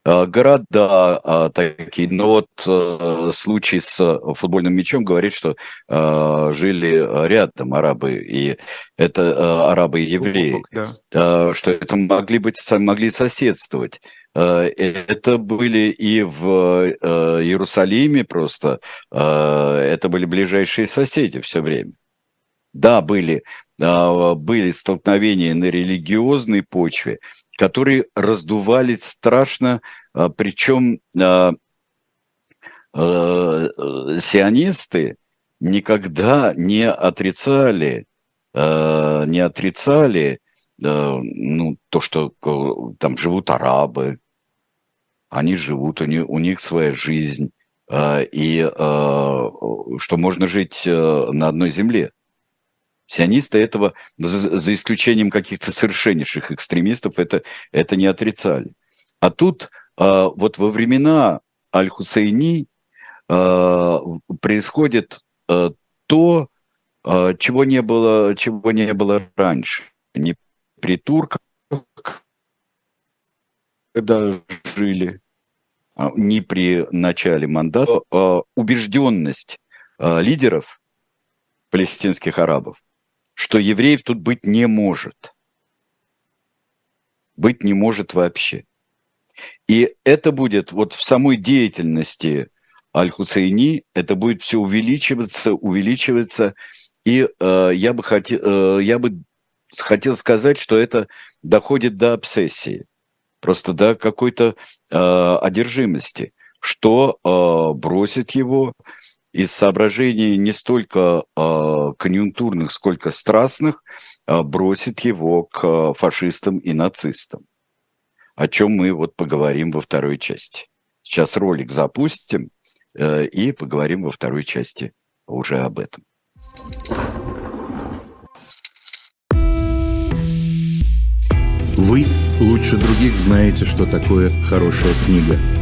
[0.05, 2.09] Э, города а, такие.
[2.11, 3.97] Но вот а, случай с
[4.35, 5.57] футбольным мячом говорит, что
[5.89, 8.59] а, жили рядом арабы, и
[8.97, 10.89] это а, арабы и евреи, да.
[11.15, 14.01] а, что это могли быть, могли соседствовать.
[14.35, 16.47] Это были и в
[17.43, 21.93] Иерусалиме просто, это были ближайшие соседи все время.
[22.73, 23.43] Да, были,
[23.83, 27.19] были столкновения на религиозной почве,
[27.57, 29.81] которые раздувались страшно,
[30.15, 31.53] а, причем а,
[32.95, 33.69] а,
[34.19, 35.17] сионисты
[35.61, 38.07] никогда не отрицали,
[38.55, 40.41] не отрицали
[40.77, 42.35] ну, то, что
[42.99, 44.19] там живут арабы,
[45.31, 47.53] они живут, у них, у них своя жизнь,
[47.91, 52.11] и что можно жить на одной земле.
[53.07, 58.75] Сионисты этого, за, за исключением каких-то совершеннейших экстремистов, это, это не отрицали.
[59.21, 61.41] А тут а, вот во времена
[61.75, 62.67] Аль-Хусейни
[63.29, 63.99] а,
[64.41, 65.73] происходит а,
[66.07, 66.49] то,
[67.05, 69.85] а, чего не было, чего не было раньше.
[70.15, 70.35] Не
[70.81, 71.41] при турках,
[73.95, 74.41] когда
[74.77, 75.21] жили,
[76.17, 78.01] не при начале мандата,
[78.57, 79.59] убежденность
[79.99, 80.81] лидеров
[81.71, 82.83] палестинских арабов,
[83.43, 85.35] что евреев тут быть не может.
[87.35, 88.67] Быть не может вообще.
[89.67, 92.51] И это будет вот в самой деятельности
[92.95, 96.55] Аль-Хусейни, это будет все увеличиваться, увеличиваться.
[97.05, 99.25] И э, я, бы хотел, э, я бы
[99.77, 101.09] хотел сказать, что это
[101.43, 102.85] доходит до обсессии,
[103.41, 104.55] просто до какой-то
[104.89, 108.73] э, одержимости, что э, бросит его
[109.33, 113.83] из соображений не столько э, конъюнктурных, сколько страстных,
[114.27, 117.47] э, бросит его к фашистам и нацистам.
[118.37, 120.67] О чем мы вот поговорим во второй части.
[121.03, 122.51] Сейчас ролик запустим
[122.95, 124.93] э, и поговорим во второй части
[125.27, 126.05] уже об этом.
[131.75, 132.05] Вы
[132.39, 135.39] лучше других знаете, что такое хорошая книга–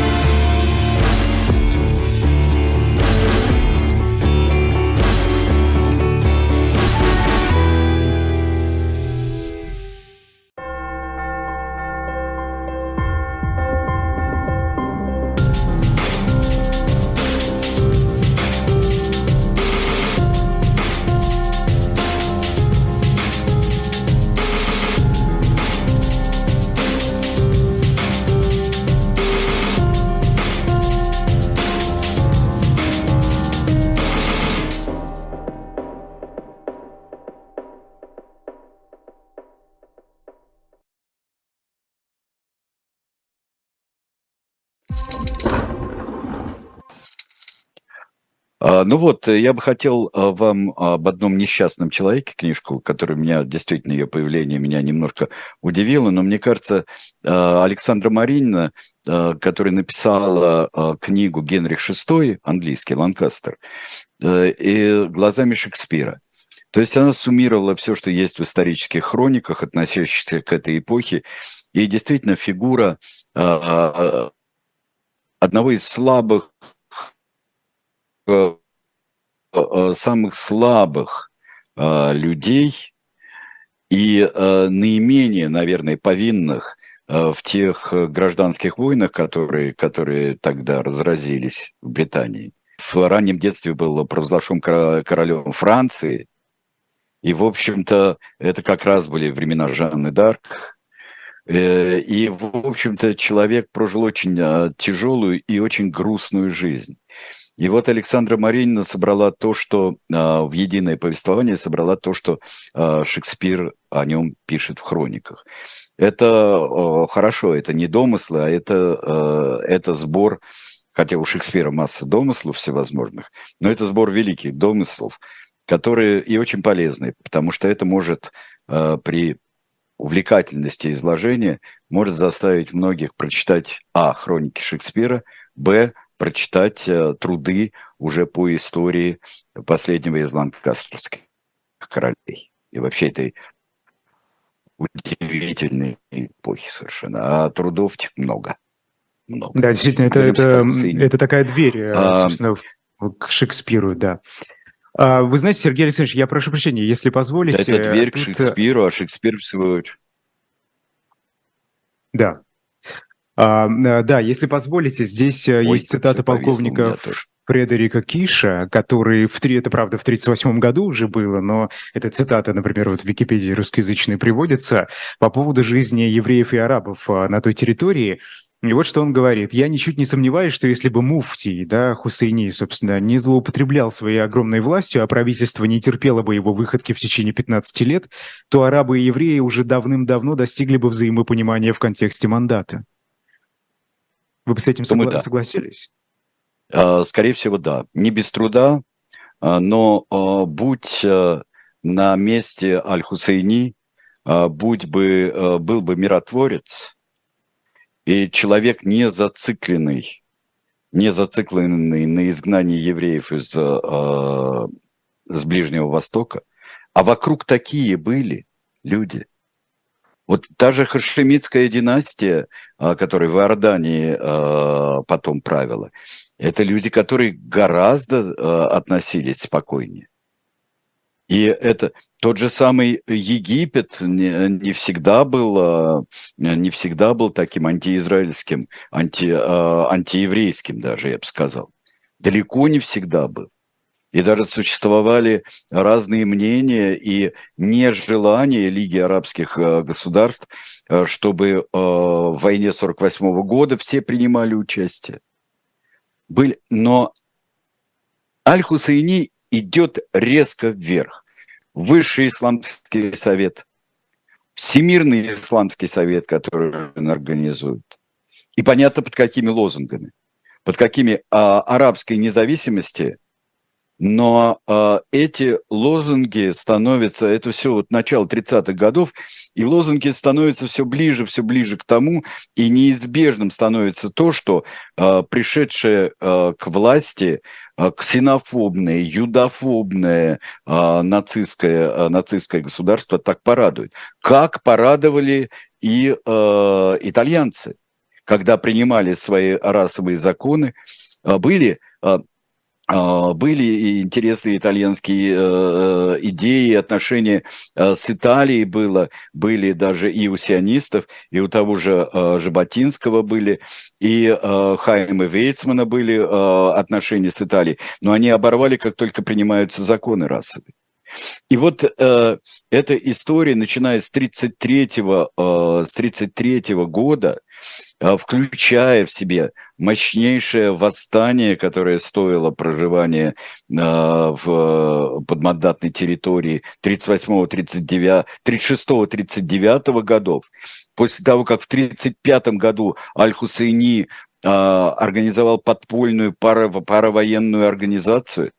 [48.85, 53.43] Ну вот, э, я бы хотел а, вам об одном несчастном человеке книжку, который меня,
[53.43, 55.29] действительно, ее появление меня немножко
[55.61, 56.85] удивило, но мне кажется,
[57.23, 58.71] а, Александра Маринина,
[59.03, 60.69] которая написала
[61.01, 63.57] книгу «Генрих VI», английский, Ланкастер,
[64.21, 66.19] э, и «Глазами Шекспира»,
[66.69, 71.23] То есть она суммировала все, что есть в исторических хрониках, относящихся к этой эпохе.
[71.73, 72.99] И действительно фигура
[73.33, 74.31] а,
[75.39, 76.51] одного из слабых,
[79.93, 81.31] самых слабых
[81.75, 82.75] людей
[83.89, 92.53] и наименее, наверное, повинных в тех гражданских войнах, которые, которые тогда разразились в Британии.
[92.77, 96.27] В раннем детстве был провозглашен королем Франции,
[97.21, 100.77] и, в общем-то, это как раз были времена Жанны Дарк.
[101.45, 104.35] Э, и, в общем-то, человек прожил очень
[104.77, 106.97] тяжелую и очень грустную жизнь.
[107.61, 112.39] И вот Александра Маринина собрала то, что а, в единое повествование собрала то, что
[112.73, 115.45] а, Шекспир о нем пишет в хрониках.
[115.95, 120.39] Это хорошо, это не домыслы, а это, это сбор,
[120.91, 125.19] хотя у Шекспира масса домыслов всевозможных, но это сбор великих домыслов,
[125.67, 128.31] которые и очень полезны, потому что это может
[128.65, 129.37] при
[129.99, 131.59] увлекательности изложения
[131.91, 134.13] может заставить многих прочитать а.
[134.13, 135.93] хроники Шекспира, б.
[136.21, 139.17] Прочитать э, труды уже по истории
[139.65, 141.21] последнего из ланкастерских
[141.79, 143.33] королей и вообще этой
[144.77, 147.45] удивительной эпохи совершенно.
[147.45, 148.55] А трудов много.
[149.27, 149.59] много.
[149.59, 150.63] Да, действительно, это, это,
[151.03, 152.55] это такая дверь, э, а, собственно,
[153.17, 154.21] к Шекспиру, да.
[154.95, 157.63] А, вы знаете, Сергей Александрович, я прошу прощения, если позволите...
[157.63, 159.97] Это дверь к э, Шекспиру, а Шекспир в свою очередь.
[162.13, 162.43] Да.
[163.43, 166.95] А, э, да, если позволите, здесь э, Ой, есть цитата полковника
[167.47, 172.53] Фредерика Киша, который в три, это правда в 1938 году уже было, но эта цитата,
[172.53, 178.19] например, вот в Википедии русскоязычной приводится по поводу жизни евреев и арабов на той территории.
[178.61, 179.55] И вот что он говорит.
[179.55, 184.59] «Я ничуть не сомневаюсь, что если бы Муфтий, да, Хусейни, собственно, не злоупотреблял своей огромной
[184.59, 188.07] властью, а правительство не терпело бы его выходки в течение 15 лет,
[188.49, 192.85] то арабы и евреи уже давным-давно достигли бы взаимопонимания в контексте мандата».
[194.45, 195.21] Вы бы с этим Думаю, да.
[195.21, 195.91] согласились?
[196.71, 197.85] А, скорее всего, да.
[197.93, 198.81] Не без труда,
[199.39, 201.05] а, но а, будь
[201.83, 203.75] на месте Аль-Хусейни,
[204.23, 206.95] будь бы, был бы миротворец–
[208.05, 210.23] и человек не зацикленный,
[210.91, 216.41] не зацикленный на изгнании евреев из, с Ближнего Востока,
[216.93, 218.47] а вокруг такие были
[218.83, 219.27] люди.
[220.31, 222.47] Вот та же Хашемитская династия,
[222.79, 225.91] э, которая в Иордании э, потом правила,
[226.37, 230.07] это люди, которые гораздо э, относились спокойнее.
[231.27, 231.91] И это
[232.21, 236.03] тот же самый Египет не, не всегда был а,
[236.37, 241.71] не всегда был таким антиизраильским, анти, а, антиеврейским даже, я бы сказал.
[242.19, 243.49] Далеко не всегда был.
[244.11, 250.47] И даже существовали разные мнения и нежелание Лиги арабских а, государств,
[251.05, 255.21] чтобы в войне 48 года все принимали участие.
[256.27, 257.13] Были, но
[258.45, 261.23] Аль-Хусейни идет резко вверх.
[261.73, 263.65] Высший исламский совет,
[264.53, 267.81] Всемирный исламский совет, который он организует.
[268.55, 270.11] И понятно, под какими лозунгами.
[270.63, 273.17] Под какими а, арабской независимости–
[274.03, 279.13] но э, эти лозунги становятся, это все вот начало 30-х годов,
[279.53, 282.23] и лозунги становятся все ближе, все ближе к тому,
[282.55, 284.65] и неизбежным становится то, что
[284.97, 287.41] э, пришедшее э, к власти
[287.77, 293.93] э, ксенофобное, юдофобное э, нацистское, э, нацистское государство так порадует.
[294.19, 297.75] Как порадовали и э, итальянцы,
[298.25, 300.73] когда принимали свои расовые законы,
[301.23, 301.37] э,
[302.91, 307.43] были э, а, были интересные итальянские э, идеи, отношения
[307.75, 313.21] э, с Италией было, были даже и у сионистов, и у того же э, Жаботинского
[313.21, 313.59] были,
[313.99, 314.37] и
[314.79, 320.73] Хайма Вейцмана были отношения с Италией, но они оборвали, как только принимаются законы расовые.
[321.49, 322.37] И вот э,
[322.71, 325.03] эта история, начиная с 1933
[325.37, 327.41] э, с 33 года,
[327.99, 333.35] включая в себе мощнейшее восстание, которое стоило проживания
[333.77, 340.45] а, в подмандатной территории 38-39, 36-39 годов.
[340.95, 344.07] После того, как в 1935 году Аль-Хусейни
[344.43, 348.51] организовал подпольную паровоенную организацию,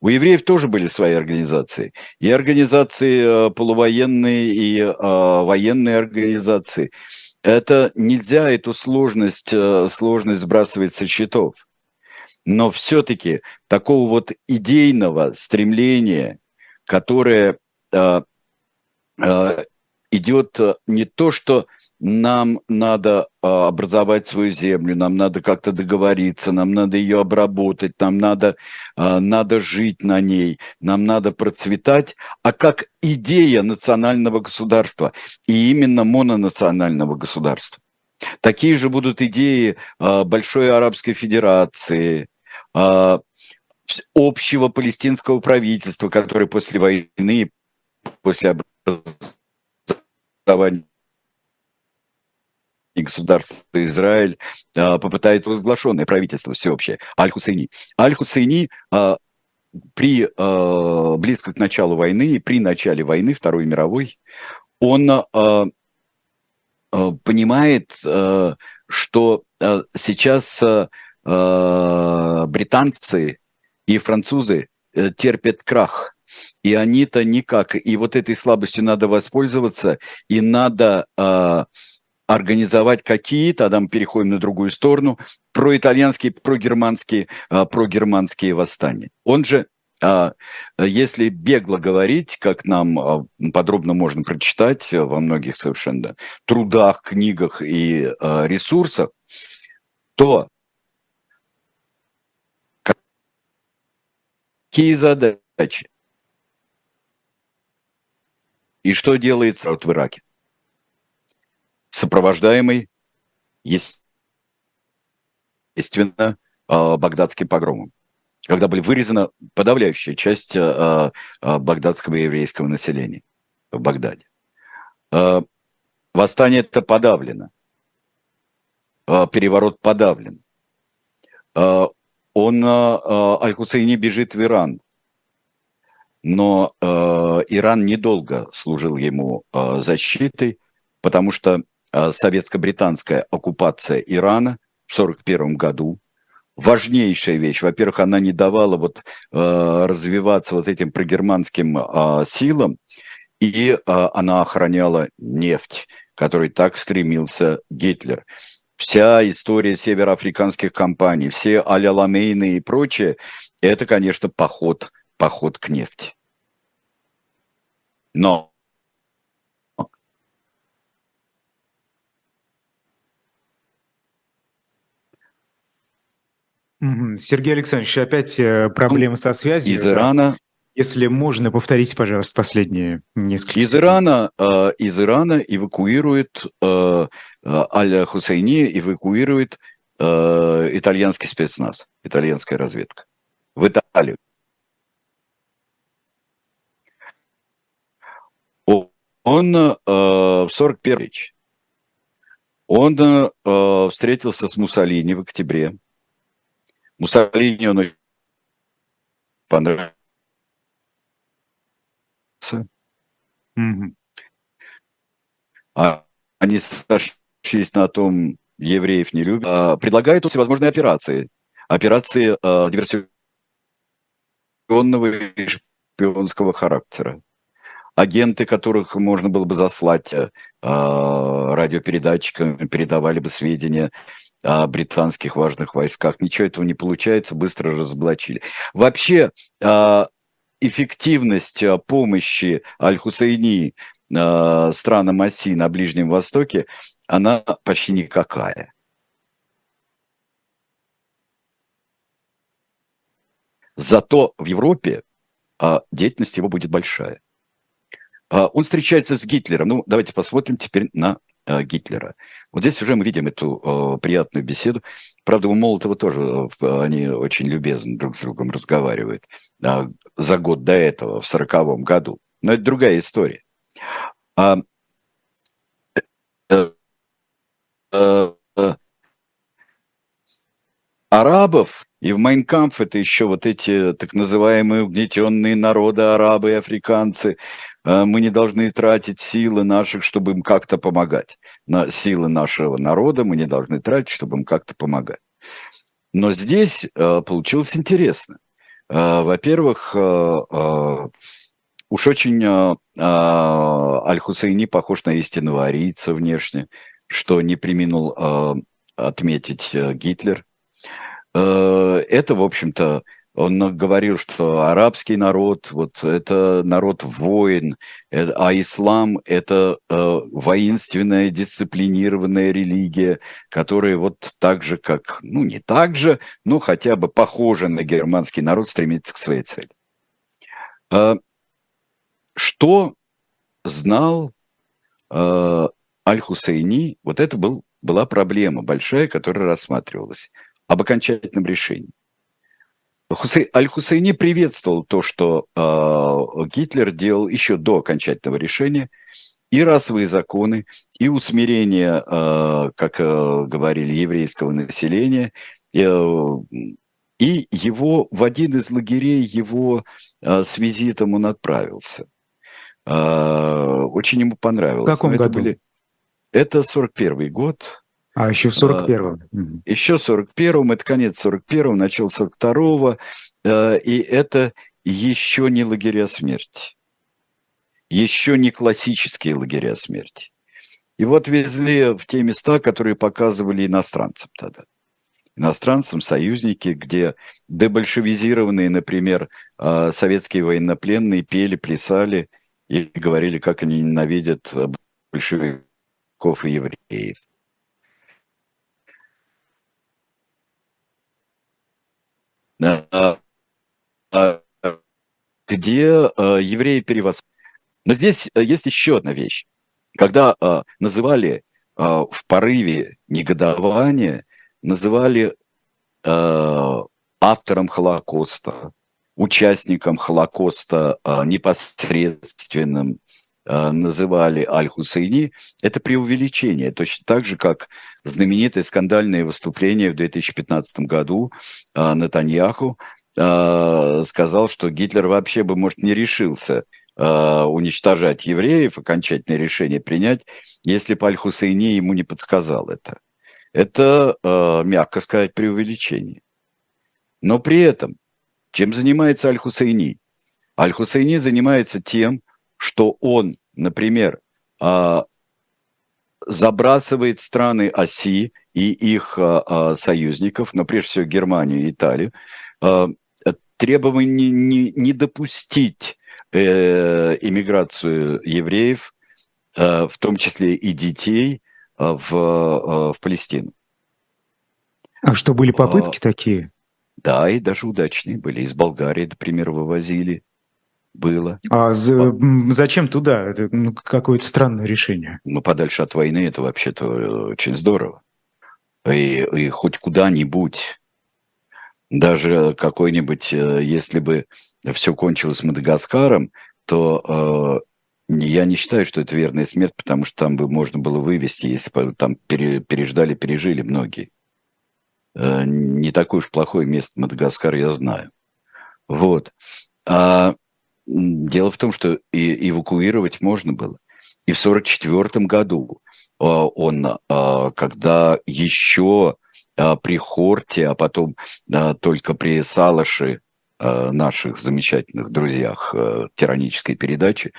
[0.00, 1.92] у евреев тоже были свои организации.
[2.18, 6.90] И организации полувоенные, и военные организации–
[7.42, 11.66] это нельзя эту сложность, э, сложность сбрасывать со счетов.
[12.44, 16.40] Но все-таки такого вот идейного стремления
[16.86, 17.58] которая
[20.10, 21.66] идет не то, что
[22.04, 28.18] нам надо а, образовать свою землю, нам надо как-то договориться, нам надо ее обработать, нам
[28.18, 28.56] надо,
[28.96, 35.12] а, надо жить на ней, нам надо процветать, а как идея национального государства
[35.46, 37.80] и именно мононационального государства.
[38.40, 42.26] Такие же будут идеи а, Большой Арабской Федерации,
[44.14, 47.50] общего палестинского правительства, которое после войны,
[48.22, 48.56] после
[50.46, 50.84] образования
[52.94, 54.38] и государство Израиль
[54.76, 57.68] а, попытается возглашенное правительство всеобщее Аль-Хусейни.
[57.98, 59.16] Аль-Хусейни а,
[59.94, 64.18] при, а, близко к началу войны, при начале войны Второй мировой,
[64.80, 65.24] он
[66.90, 69.42] понимает, что
[69.94, 70.62] сейчас
[72.44, 73.38] британцы
[73.86, 76.16] и французы э, терпят крах.
[76.64, 77.76] И они-то никак.
[77.76, 81.06] И вот этой слабостью надо воспользоваться, и надо
[82.34, 85.18] организовать какие-то, тогда мы переходим на другую сторону,
[85.52, 89.10] проитальянские, прогерманские, а, прогерманские восстания.
[89.24, 89.66] Он же
[90.02, 90.32] а,
[90.78, 96.16] если бегло говорить, как нам а, подробно можно прочитать во многих совершенно
[96.46, 99.10] трудах, книгах и ресурсах,
[100.14, 100.48] то
[104.70, 105.88] какие задачи
[108.82, 110.22] и что делается вот в Ираке?
[111.92, 112.88] Сопровождаемый,
[113.64, 114.02] естественно,
[116.66, 117.92] а, багдадским погромом,
[118.46, 123.22] когда были вырезана подавляющая часть а, а, багдадского еврейского населения
[123.70, 124.26] в Багдаде.
[126.14, 127.50] Восстание это подавлено,
[129.06, 130.42] переворот подавлен.
[131.54, 134.80] Он, Аль-Хусейни бежит в Иран,
[136.22, 140.58] но Иран недолго служил ему защитой,
[141.02, 141.62] потому что
[141.92, 145.98] советско-британская оккупация Ирана в 1941 году.
[146.56, 147.62] Важнейшая вещь.
[147.62, 152.76] Во-первых, она не давала вот, э, развиваться вот этим прогерманским э, силам,
[153.40, 158.24] и э, она охраняла нефть, которой так стремился Гитлер.
[158.76, 163.16] Вся история североафриканских компаний, все а-ля и прочее,
[163.62, 166.12] это, конечно, поход, поход к нефти.
[168.14, 168.51] Но
[177.16, 179.76] Сергей Александрович, опять э, проблемы со связью.
[179.76, 180.36] Из Ирана.
[180.74, 183.60] Если можно, повторите, пожалуйста, последние несколько.
[183.60, 187.06] Из Ирана, э, из Ирана эвакуирует э,
[187.44, 189.60] э, Аля Хусейни эвакуирует
[190.00, 193.04] э, итальянский спецназ, итальянская разведка
[193.54, 194.16] в Италию.
[199.24, 201.10] Он э, в 41
[202.66, 205.76] он э, встретился с Муссолини в октябре
[207.02, 207.82] Муссолини он
[209.48, 209.92] понравился.
[213.58, 213.94] Mm-hmm.
[215.74, 216.04] А
[216.38, 219.48] они сошлись на том, евреев не любят.
[219.48, 221.28] А, предлагает всевозможные операции.
[221.66, 227.20] Операции а, диверсионного и шпионского характера.
[227.96, 230.30] Агенты, которых можно было бы заслать а,
[231.56, 233.90] радиопередатчиками, передавали бы сведения
[234.42, 236.20] о британских важных войсках.
[236.20, 238.42] Ничего этого не получается, быстро разоблачили.
[238.74, 239.30] Вообще,
[239.62, 240.08] а,
[240.60, 243.74] эффективность а, помощи Аль-Хусейни
[244.14, 246.66] а, странам оси на Ближнем Востоке,
[247.06, 248.72] она почти никакая.
[253.76, 255.02] Зато в Европе
[255.92, 257.20] деятельность его будет большая.
[258.28, 259.68] Он встречается с Гитлером.
[259.68, 262.14] Ну, давайте посмотрим теперь на Э, Гитлера.
[262.52, 264.82] Вот здесь уже мы видим эту э, приятную беседу.
[265.24, 269.24] Правда, у Молотова тоже э, они очень любезно друг с другом разговаривают
[269.62, 269.86] э,
[270.16, 272.18] за год до этого, в сороковом году.
[272.42, 273.42] Но это другая история.
[274.36, 274.58] А,
[276.50, 276.70] э,
[277.92, 278.74] э, э,
[281.10, 287.30] арабов и в Майнкамф это еще вот эти так называемые угнетенные народы, арабы и африканцы,
[287.30, 287.36] Э,
[287.84, 291.38] мы не должны тратить силы наших, чтобы им как-то помогать.
[291.66, 295.18] На силы нашего народа мы не должны тратить, чтобы им как-то помогать.
[296.12, 298.38] Но здесь э, получилось интересно.
[298.88, 302.44] Э, во-первых, уж очень
[302.98, 306.68] Аль-Хусейни похож на истинного арийца внешне,
[307.06, 308.64] что не приминул
[308.96, 310.44] отметить Гитлер.
[311.34, 313.02] Это, в общем-то,
[313.34, 317.76] он говорил, что арабский народ вот это народ воин,
[318.10, 325.60] э, а ислам это э, воинственная дисциплинированная религия, которая вот так же как, ну не
[325.60, 329.70] так же, но хотя бы похожа на германский народ стремится к своей цели.
[330.90, 331.16] Э,
[332.34, 332.94] что
[333.64, 334.32] знал
[335.10, 335.68] э,
[336.06, 336.98] Аль-Хусейни?
[337.02, 340.30] Вот это был, была проблема большая, которая рассматривалась
[340.66, 341.92] об окончательном решении.
[343.54, 348.88] Аль-Хусейни приветствовал то, что э, Гитлер делал еще до окончательного решения,
[349.50, 350.64] и расовые законы,
[350.98, 355.32] и усмирение, э, как э, говорили, еврейского населения,
[355.74, 356.36] э,
[357.18, 359.84] и его в один из лагерей его
[360.22, 362.06] э, с визитом он отправился.
[362.86, 364.90] Э, очень ему понравилось.
[364.90, 365.30] В каком Но году?
[365.30, 365.58] Это, были,
[366.32, 367.81] это 41 год,
[368.14, 369.62] а, еще в 41-м.
[369.64, 372.98] Еще в 41-м, это конец 41-го, начало 42-го,
[373.44, 374.52] э, и это
[374.84, 376.76] еще не лагеря смерти.
[377.88, 380.30] Еще не классические лагеря смерти.
[380.98, 384.64] И вот везли в те места, которые показывали иностранцам тогда.
[385.34, 387.14] Иностранцам, союзники, где
[387.48, 392.28] дебольшевизированные, например, э, советские военнопленные пели, плясали
[392.68, 394.54] и говорили, как они ненавидят
[395.10, 397.16] большевиков и евреев.
[402.51, 402.51] А, а,
[405.48, 407.22] где а, евреи перевос.
[407.84, 409.46] Но здесь есть еще одна вещь.
[409.98, 410.36] Когда
[410.78, 411.42] называли
[411.76, 414.24] в порыве негодования,
[414.62, 415.36] называли
[416.04, 418.70] автором Холокоста,
[419.16, 423.00] участником Холокоста непосредственным,
[423.44, 425.32] называли Аль-Хусейни,
[425.62, 426.70] это преувеличение.
[426.70, 427.68] Точно так же, как
[428.04, 431.32] знаменитое скандальное выступление в 2015 году
[431.74, 432.78] Натаньяху
[433.14, 436.64] сказал, что Гитлер вообще бы, может, не решился
[436.96, 440.26] уничтожать евреев, окончательное решение принять,
[440.62, 443.00] если бы Аль-Хусейни ему не подсказал это.
[443.52, 444.16] Это,
[444.64, 446.22] мягко сказать, преувеличение.
[447.20, 447.96] Но при этом,
[448.52, 449.98] чем занимается Аль-Хусейни?
[450.58, 452.20] Аль-Хусейни занимается тем,
[452.62, 454.20] что он, например,
[456.24, 459.18] забрасывает страны оси и их
[459.74, 462.12] союзников, но прежде всего Германию и Италию,
[463.56, 465.98] требование не, не допустить
[466.30, 468.94] э, иммиграцию евреев,
[469.56, 471.42] в том числе и детей,
[471.76, 473.52] в, в Палестину.
[475.02, 476.52] А что, были попытки а, такие?
[476.96, 478.42] Да, и даже удачные были.
[478.42, 480.22] Из Болгарии, например, вывозили
[480.94, 481.40] было.
[481.50, 482.14] А за,
[482.50, 483.22] зачем туда?
[483.22, 485.20] Это ну, какое-то странное решение.
[485.24, 486.86] Ну, подальше от войны это вообще-то
[487.30, 488.02] очень здорово.
[488.86, 490.80] И, и хоть куда-нибудь,
[491.90, 494.26] даже какой-нибудь, э, если бы
[494.72, 496.32] все кончилось Мадагаскаром,
[496.66, 497.62] то
[498.08, 501.46] э, я не считаю, что это верная смерть, потому что там бы можно было вывести,
[501.46, 504.10] если бы там пере, переждали, пережили многие.
[505.14, 508.10] Э, не такое уж плохое место Мадагаскар, я знаю.
[508.88, 509.32] Вот.
[509.86, 510.34] А
[510.86, 513.78] Дело в том, что и эвакуировать можно было.
[514.26, 515.80] И в 1944 году
[516.18, 519.16] а, он, а, когда еще
[519.56, 521.16] а, при Хорте, а потом
[521.80, 523.20] только при Салаше,
[523.64, 525.72] наших замечательных друзьях
[526.16, 527.30] тиранической передачи,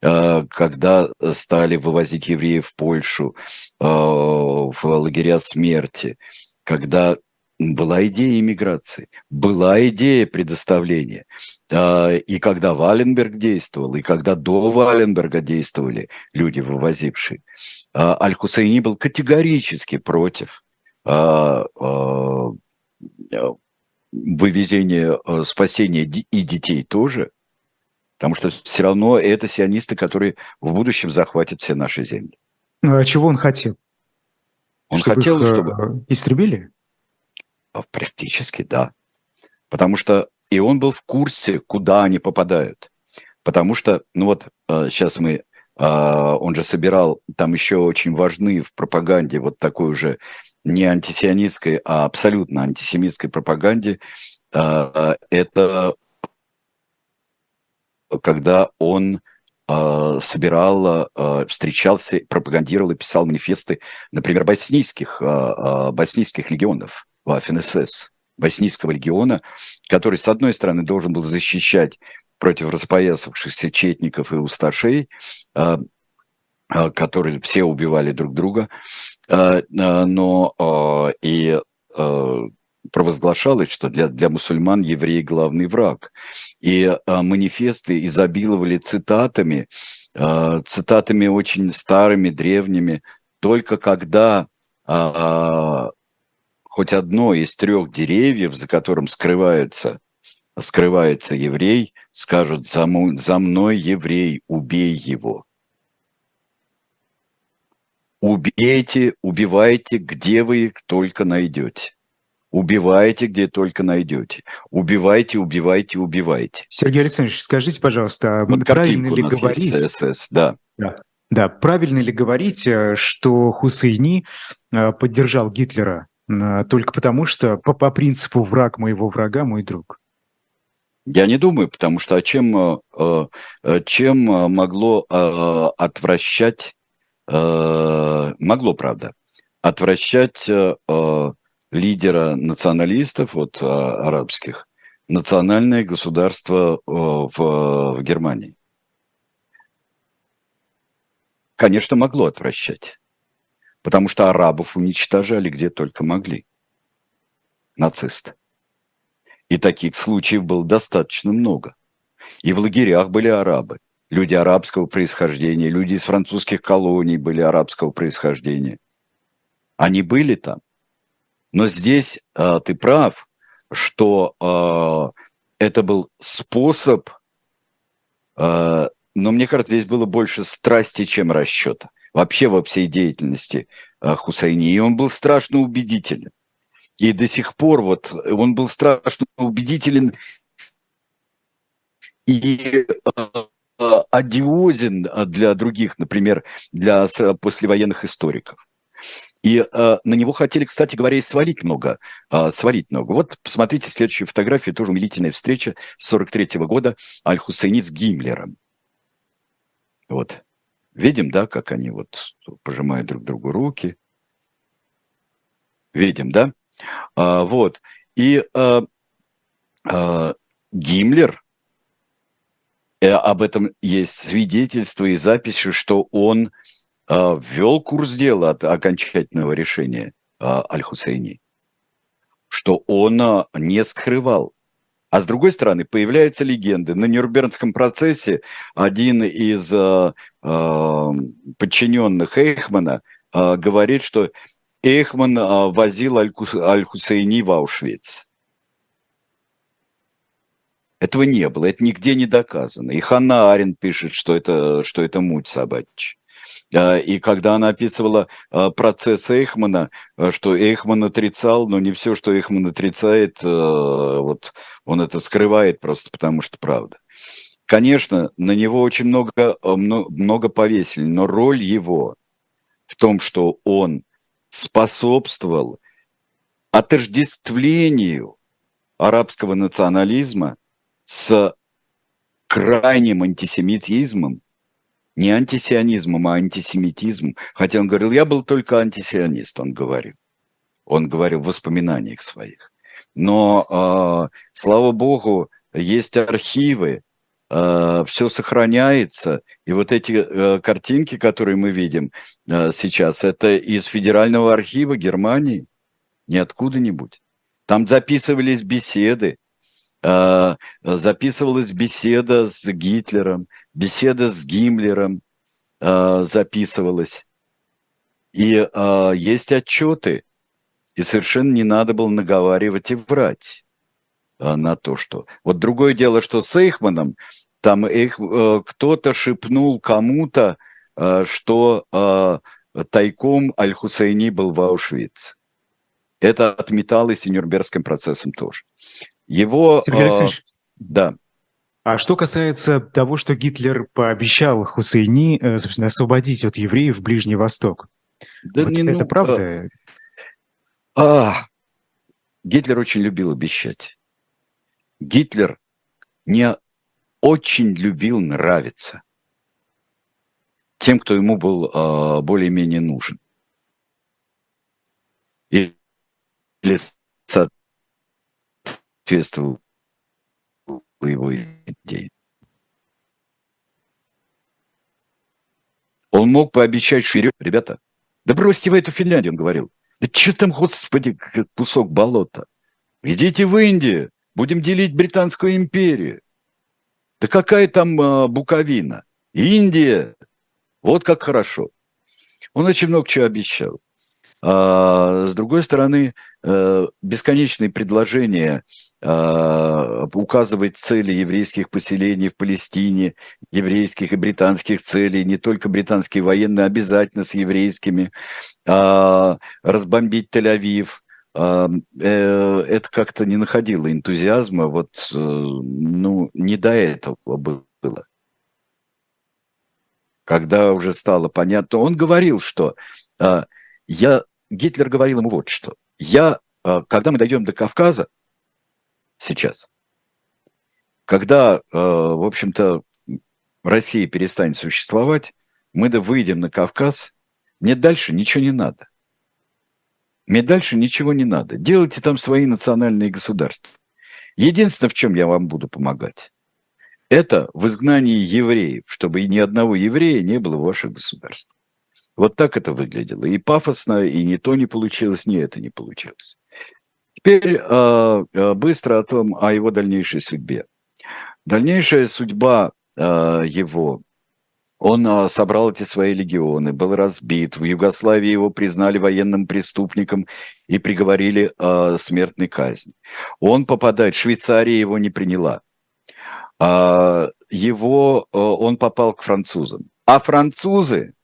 [0.00, 3.36] когда стали вывозить евреев в Польшу,
[3.78, 6.18] в лагеря смерти,
[6.64, 7.18] когда
[7.60, 11.26] была идея иммиграции, была идея предоставления.
[11.70, 17.42] А, и когда Валенберг действовал, и когда до Валенберга действовали люди, вывозившие,
[17.92, 20.64] а, Аль-Хусейни был категорически против
[21.04, 21.66] а,
[24.10, 27.30] вывезения, спасения и детей тоже,
[28.18, 32.38] потому что все равно это сионисты, которые в будущем захватят все наши земли.
[32.82, 33.76] Ну, а чего он хотел?
[34.88, 36.04] Он чтобы хотел, их, чтобы...
[36.08, 36.70] Истребили?
[37.90, 38.92] Практически, да.
[39.68, 42.90] Потому что и он был в курсе, куда они попадают.
[43.44, 45.42] Потому что, ну вот, сейчас э, мы, э,
[45.84, 50.18] он же собирал, там еще очень важны в пропаганде вот такой уже
[50.64, 53.98] не антисионистской, а абсолютно антисемитской пропаганде,
[54.52, 55.94] это
[58.22, 59.20] когда он
[59.66, 61.08] собирал,
[61.46, 63.78] встречался, пропагандировал и писал манифесты,
[64.12, 65.22] например, боснийских,
[65.92, 67.06] боснийских легионов.
[67.26, 69.42] Waffen-СС, Боснийского легиона,
[69.88, 71.98] который, с одной стороны, должен был защищать
[72.40, 75.08] против распоясавшихся четников и усташей,
[75.54, 75.78] а,
[76.68, 78.68] а, которые все убивали друг друга,
[79.28, 81.60] а, но и
[82.92, 86.12] провозглашалось, что для, для мусульман еврей главный враг.
[86.60, 89.68] И манифесты изобиловали цитатами,
[90.14, 93.02] цитатами очень старыми, древними.
[93.40, 94.46] Только когда
[96.80, 100.00] хоть одно из трех деревьев, за которым скрывается,
[100.58, 105.44] скрывается еврей, скажут «За, мной еврей, убей его».
[108.22, 111.92] Убейте, убивайте, где вы их только найдете.
[112.50, 114.42] Убивайте, где только найдете.
[114.70, 116.64] Убивайте, убивайте, убивайте.
[116.70, 119.74] Сергей Александрович, скажите, пожалуйста, вот правильно ли говорить...
[119.74, 120.56] СС, да.
[120.78, 121.02] да.
[121.30, 124.24] Да, правильно ли говорить, э, что Хусейни
[124.72, 126.08] э, поддержал Гитлера
[126.68, 130.00] только потому, что по, по принципу «враг моего врага– мой друг»?
[131.06, 132.80] Я не думаю, потому что а чем,
[133.84, 135.06] чем могло
[135.78, 136.76] отвращать,
[137.26, 139.14] могло, правда,
[139.62, 140.48] отвращать
[141.72, 144.66] лидера националистов, вот а, арабских,
[145.08, 148.56] национальное государство в, в Германии.
[151.56, 152.99] Конечно, могло отвращать,
[153.82, 156.46] потому что арабов уничтожали где только могли.
[157.76, 158.34] Нацисты.
[159.48, 161.74] И таких случаев было достаточно много.
[162.42, 163.78] И в лагерях были арабы,
[164.10, 168.78] люди арабского происхождения, люди из французских колоний были арабского происхождения.
[169.76, 170.60] Они были там.
[171.52, 173.26] Но здесь э, ты прав,
[173.72, 175.22] что э,
[175.58, 177.10] это был способ,
[178.36, 181.90] э, но мне кажется, здесь было больше страсти, чем расчета.
[182.12, 183.68] Вообще во всей деятельности
[184.00, 184.72] э, Хусайни.
[184.72, 186.30] И он был страшно убедителен.
[186.98, 190.14] И до сих пор вот он был страшно убедителен
[192.26, 192.86] и
[193.80, 197.06] э, одиозен для других, например, для
[197.40, 198.58] послевоенных историков.
[199.42, 201.98] И э, на него хотели, кстати говоря, и свалить много.
[202.30, 203.12] Э, свалить много.
[203.12, 206.96] Вот посмотрите следующую фотографию, тоже умилительная встреча 43 -го года
[207.26, 208.56] Аль-Хусейни с Гиммлером.
[210.08, 210.42] Вот.
[210.94, 213.96] Видим, да, как они вот пожимают друг другу руки.
[215.92, 216.52] Видим, да?
[217.14, 217.80] А, вот.
[218.16, 218.84] И а,
[219.84, 220.34] а,
[220.72, 221.42] Гиммлер,
[223.00, 226.50] э, об этом есть свидетельство и записи, что он
[227.08, 231.40] а, ввел курс дела от окончательного решения а, Аль-Хусейни,
[232.48, 234.54] что он а, не скрывал.
[235.10, 236.94] А с другой стороны, появляются легенды.
[236.94, 238.42] На Нюрнбергском процессе
[238.76, 239.72] один из
[240.42, 244.30] подчиненных Эйхмана говорит, что
[244.82, 245.34] Эйхман
[245.72, 248.26] возил Аль-Хусейни в Аушвиц.
[251.00, 252.90] Этого не было, это нигде не доказано.
[252.92, 256.16] И Ханна Арен пишет, что это, что это муть собачья.
[256.74, 258.28] А, и когда она описывала
[258.76, 259.90] процесс Эйхмана,
[260.30, 264.52] что Эйхман отрицал, но не все, что Эйхман отрицает, вот
[264.84, 266.98] он это скрывает просто потому, что правда.
[267.70, 272.16] Конечно, на него очень много, много повесили, но роль его
[272.86, 274.02] в том, что он
[274.48, 275.78] способствовал
[276.72, 278.38] отождествлению
[278.98, 280.56] арабского национализма
[281.04, 281.54] с
[282.48, 284.40] крайним антисемитизмом,
[285.14, 287.36] не антисионизмом, а антисемитизмом.
[287.54, 290.16] Хотя он говорил, я был только антисионист, он говорил.
[290.86, 292.72] Он говорил в воспоминаниях своих.
[293.14, 297.04] Но, э, слава богу, есть архивы,
[297.50, 299.42] э, все сохраняется.
[299.66, 302.12] И вот эти э, картинки, которые мы видим
[302.48, 305.66] э, сейчас, это из Федерального архива Германии,
[306.26, 307.20] не откуда-нибудь.
[307.66, 309.36] Там записывались беседы,
[310.82, 315.22] записывалась беседа с Гитлером, беседа с Гиммлером
[315.80, 317.26] записывалась.
[318.32, 318.68] И
[319.14, 320.24] есть отчеты,
[320.94, 323.64] и совершенно не надо было наговаривать и врать
[324.40, 325.26] на то, что...
[325.44, 327.16] Вот другое дело, что с Эйхманом,
[327.60, 330.56] там Эйх, э, кто-то шепнул кому-то,
[330.96, 332.38] э, что э,
[332.90, 335.36] тайком Аль-Хусейни был в Аушвиц.
[336.20, 338.62] Это отметалось и Нюрнбергским процессом тоже.
[339.26, 339.82] Его...
[339.84, 340.28] Сергей Э,
[340.76, 341.14] да.
[341.82, 347.88] А что касается того, что Гитлер пообещал Хусейни, э, собственно, освободить от евреев Ближний Восток,
[348.42, 349.68] да вот не, это ну, правда?
[350.94, 351.46] А, а,
[352.44, 353.96] Гитлер очень любил обещать.
[355.00, 355.58] Гитлер
[356.26, 356.56] не
[357.22, 359.02] очень любил нравиться
[360.78, 363.18] тем, кто ему был а, более-менее нужен.
[365.50, 365.76] Или
[369.04, 369.60] соответствовал
[371.00, 372.10] его идеи.
[376.10, 377.80] Он мог пообещать Ширю, ребята,
[378.24, 379.70] да бросьте вы эту Финляндию, он говорил.
[380.00, 381.18] Да что там, господи,
[381.54, 382.46] кусок болота.
[383.02, 386.20] Идите в Индию, будем делить Британскую империю.
[387.20, 389.04] Да какая там э, Буковина?
[389.32, 390.16] Индия.
[390.82, 391.70] Вот как хорошо.
[392.54, 393.80] Он очень много чего обещал.
[394.42, 398.64] А, с другой стороны, э, бесконечные предложения
[399.02, 403.14] э, указывать цели еврейских поселений в Палестине,
[403.52, 408.12] еврейских и британских целей, не только британские военные, обязательно с еврейскими,
[408.66, 411.00] а, разбомбить Тель-Авив, а,
[411.32, 418.06] это как-то не находило энтузиазма, вот, ну, не до этого было.
[420.24, 422.74] Когда уже стало понятно, он говорил, что
[423.86, 425.74] я Гитлер говорил ему вот что.
[425.98, 428.08] Я, а, когда мы дойдем до Кавказа,
[429.18, 429.70] сейчас,
[431.04, 432.82] когда, а, в общем-то,
[433.62, 435.32] Россия перестанет существовать,
[435.72, 437.14] мы да выйдем на Кавказ,
[437.60, 438.88] мне дальше ничего не надо.
[440.30, 441.56] Мне дальше ничего не надо.
[441.56, 443.68] Делайте там свои национальные государства.
[444.36, 446.30] Единственное, в чем я вам буду помогать,
[447.08, 451.56] это в изгнании евреев, чтобы ни одного еврея не было в ваших государствах.
[452.14, 453.24] Вот так это выглядело.
[453.24, 456.38] И пафосно, и не то не получилось, ни это не получилось.
[457.16, 460.66] Теперь э, быстро о том, о его дальнейшей судьбе.
[461.44, 463.02] Дальнейшая судьба э,
[463.48, 464.02] его,
[464.80, 467.56] он э, собрал эти свои легионы, был разбит.
[467.56, 470.26] В Югославии его признали военным преступником
[470.66, 472.94] и приговорили э, смертной казни.
[473.38, 475.60] Он попадает, Швейцария его не приняла.
[476.58, 479.90] Э, его, э, он попал к французам.
[480.06, 481.14] А французы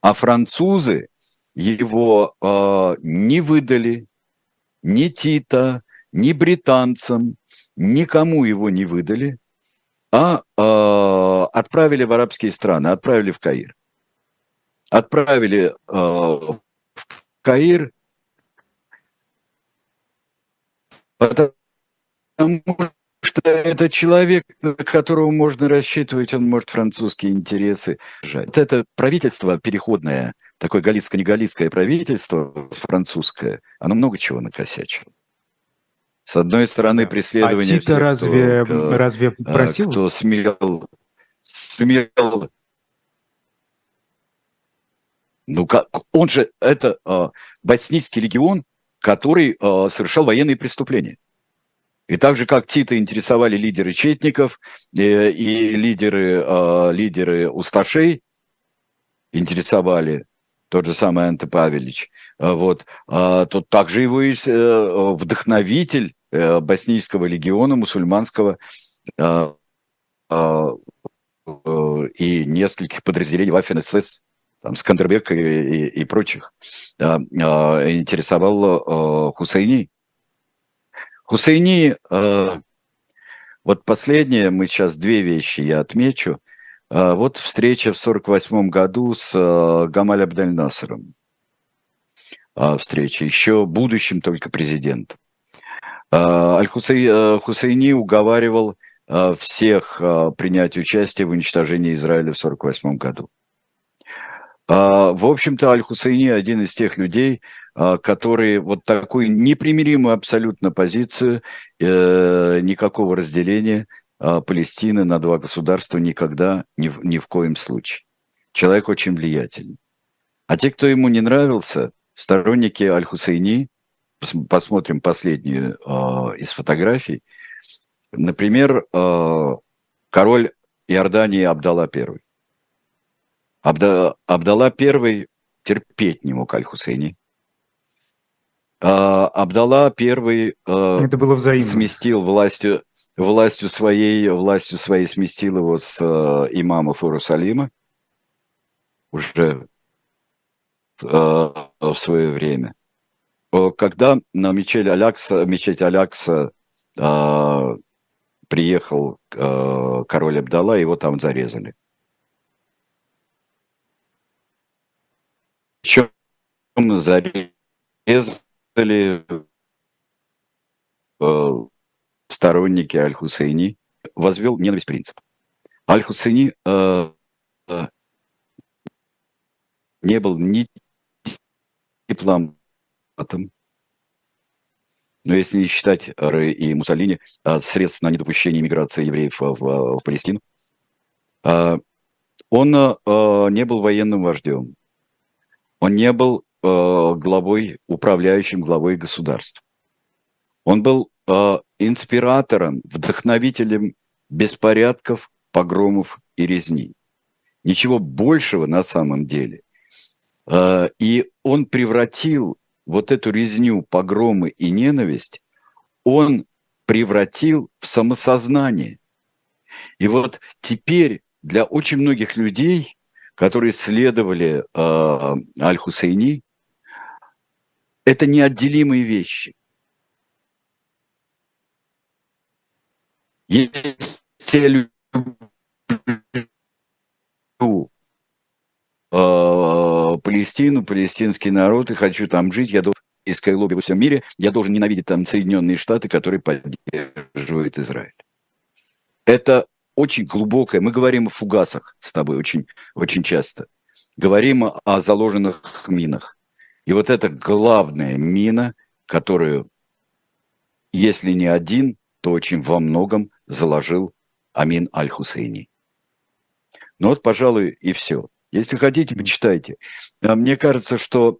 [0.00, 1.08] а французы
[1.54, 4.06] его э, не выдали
[4.82, 5.82] ни Тита,
[6.12, 7.36] ни британцам,
[7.76, 9.38] никому его не выдали,
[10.12, 13.74] а э, отправили в арабские страны, отправили в Каир.
[14.90, 16.60] Отправили э, в
[17.42, 17.92] Каир,
[21.18, 21.52] потому
[23.22, 28.56] что это человек, на которого можно рассчитывать, он может французские интересы жать.
[28.56, 35.12] Это правительство переходное, такое галицко-не правительство французское, оно много чего накосячило.
[36.24, 37.76] С одной стороны, преследование...
[37.76, 39.90] А Тита разве, кто, разве а, просил?
[39.90, 40.88] Кто смел,
[41.42, 42.50] смел...
[45.46, 47.28] Ну, как, он же, это э,
[47.64, 48.62] Боснийский легион,
[49.00, 51.16] который э, совершал военные преступления.
[52.06, 54.60] И так же, как Тита интересовали лидеры четников
[54.96, 58.22] э, и лидеры, э, лидеры усташей,
[59.32, 60.26] интересовали
[60.70, 66.60] тот же самый Анте Павелич, э, вот, э, то также его есть э, вдохновитель э,
[66.60, 68.56] боснийского легиона мусульманского
[69.18, 69.52] э,
[70.30, 70.66] э,
[71.46, 74.22] э, и нескольких подразделений Вафен СС,
[74.62, 76.52] там, Скандербек и, и, и прочих,
[76.98, 79.88] интересовал Хусейни.
[81.24, 81.96] Хусейни,
[83.64, 86.40] вот последнее, мы сейчас две вещи я отмечу.
[86.90, 91.14] Э, вот встреча в 1948 году с э, Гамаль Абдель Насером.
[92.56, 95.18] Э, встреча, еще будущим только президентом.
[96.10, 96.16] Э,
[96.58, 98.76] Аль-Хусейни уговаривал
[99.06, 103.28] э, всех э, принять участие в уничтожении Израиля в 1948 году.
[104.68, 107.40] Э, в общем-то, Аль-Хусейни один из тех людей,
[107.74, 111.42] а, которые вот такую непримиримую абсолютно позицию,
[111.78, 118.04] э, никакого разделения э, Палестины на два государства никогда, ни, ни в коем случае.
[118.52, 119.78] Человек очень влиятельный.
[120.46, 123.68] А те, кто ему не нравился, сторонники Аль-Хусейни,
[124.48, 127.22] посмотрим последнюю э, из фотографий,
[128.12, 129.56] например, э,
[130.10, 130.52] король
[130.88, 132.18] Иордании Абдалла I.
[133.62, 135.28] Абда, Абдалла I
[135.62, 137.16] терпеть не мог Аль-Хусейни.
[138.82, 141.66] А, Абдалла первый а, Это было взаимно.
[141.66, 142.82] сместил властью,
[143.24, 147.70] властью своей, властью своей сместил его с а, имамов Иерусалима
[149.12, 149.68] уже
[151.00, 152.74] в свое время.
[153.78, 156.52] Когда на мечеть Алякса, мечеть Алякса
[158.48, 161.74] приехал король Абдалла, его там зарезали.
[165.82, 166.10] Чем
[166.76, 167.54] зарезали?
[168.84, 169.24] ли
[171.20, 171.54] э,
[172.30, 173.76] сторонники Аль-Хусейни
[174.14, 175.20] возвел ненависть принцип.
[175.88, 177.12] Аль-Хусейни э,
[177.68, 177.88] э,
[180.02, 180.66] не был ни
[182.08, 183.50] дипломатом,
[185.24, 190.40] но если не считать и Муссолини а средств на недопущение миграции евреев в, в Палестину,
[191.44, 191.78] э,
[192.48, 194.74] он э, не был военным вождем,
[195.78, 199.62] он не был Э, главой, управляющим главой государства.
[200.64, 203.94] Он был э, инспиратором, вдохновителем
[204.28, 206.94] беспорядков, погромов и резней.
[207.64, 209.62] Ничего большего на самом деле.
[210.46, 215.40] Э, и он превратил вот эту резню, погромы и ненависть,
[216.04, 216.46] он
[216.86, 218.98] превратил в самосознание.
[219.98, 222.96] И вот теперь для очень многих людей,
[223.36, 226.42] которые следовали э, Аль-Хусейни,
[228.04, 229.54] это неотделимые вещи.
[233.50, 234.88] Если
[237.58, 237.90] люблю
[239.10, 244.22] э, Палестину, палестинский народ и хочу там жить, я должен искать лобби во всем мире,
[244.38, 248.14] я должен ненавидеть там Соединенные Штаты, которые поддерживают Израиль.
[249.26, 250.80] Это очень глубокое.
[250.80, 253.66] Мы говорим о фугасах с тобой очень, очень часто.
[254.16, 256.38] Говорим о заложенных минах.
[256.86, 258.76] И вот это главная мина,
[259.06, 259.68] которую,
[260.92, 264.12] если не один, то очень во многом заложил
[264.52, 265.68] Амин Аль-Хусейни.
[266.98, 268.28] Ну вот, пожалуй, и все.
[268.52, 269.76] Если хотите, почитайте.
[270.22, 271.38] А, мне кажется, что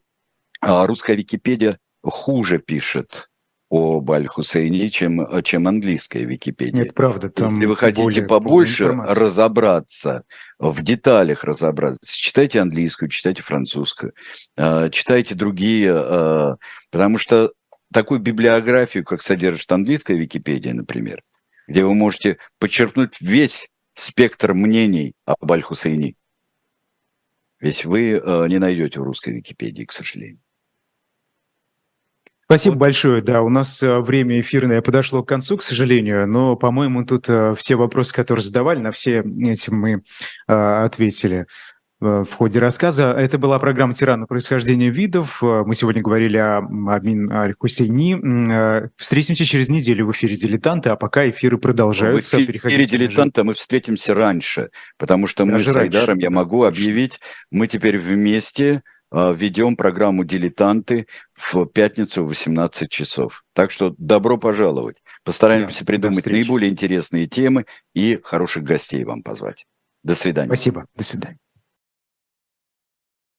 [0.61, 3.28] а, русская Википедия хуже пишет
[3.70, 6.84] об Аль-Хусейне, чем, чем английская Википедия.
[6.84, 7.30] Нет, правда.
[7.30, 10.24] Там Если вы хотите побольше разобраться,
[10.58, 14.12] в деталях разобраться, читайте английскую, читайте французскую,
[14.56, 16.56] а, читайте другие,
[16.90, 17.52] потому что
[17.92, 21.22] такую библиографию, как содержит английская Википедия, например,
[21.66, 26.16] где вы можете подчеркнуть весь спектр мнений об Аль-Хусейни.
[27.61, 30.40] Ведь вы э, не найдете в русской Википедии, к сожалению.
[32.44, 32.80] Спасибо вот.
[32.80, 33.22] большое.
[33.22, 37.54] Да, у нас э, время эфирное подошло к концу, к сожалению, но, по-моему, тут э,
[37.56, 40.02] все вопросы, которые задавали, на все эти мы
[40.46, 41.46] ответили.
[42.03, 43.12] Э, в ходе рассказа.
[43.12, 44.26] Это была программа «Тирана.
[44.26, 45.42] Происхождение видов».
[45.42, 48.51] Э, мы сегодня говорили о Амин Аль-Хусейни.
[48.51, 52.38] Э, встретимся через неделю в эфире «Дилетанты», а пока эфиры продолжаются.
[52.38, 56.22] В эфире «Дилетанта» мы встретимся раньше, потому что Даже мы с Айдаром, раньше.
[56.22, 57.20] я могу объявить,
[57.51, 58.82] мы теперь вместе
[59.12, 63.42] ведем программу «Дилетанты» в пятницу в 18 часов.
[63.53, 65.03] Так что добро пожаловать.
[65.24, 69.66] Постараемся да, придумать наиболее интересные темы и хороших гостей вам позвать.
[70.03, 70.48] До свидания.
[70.48, 70.86] Спасибо.
[70.96, 71.38] До свидания.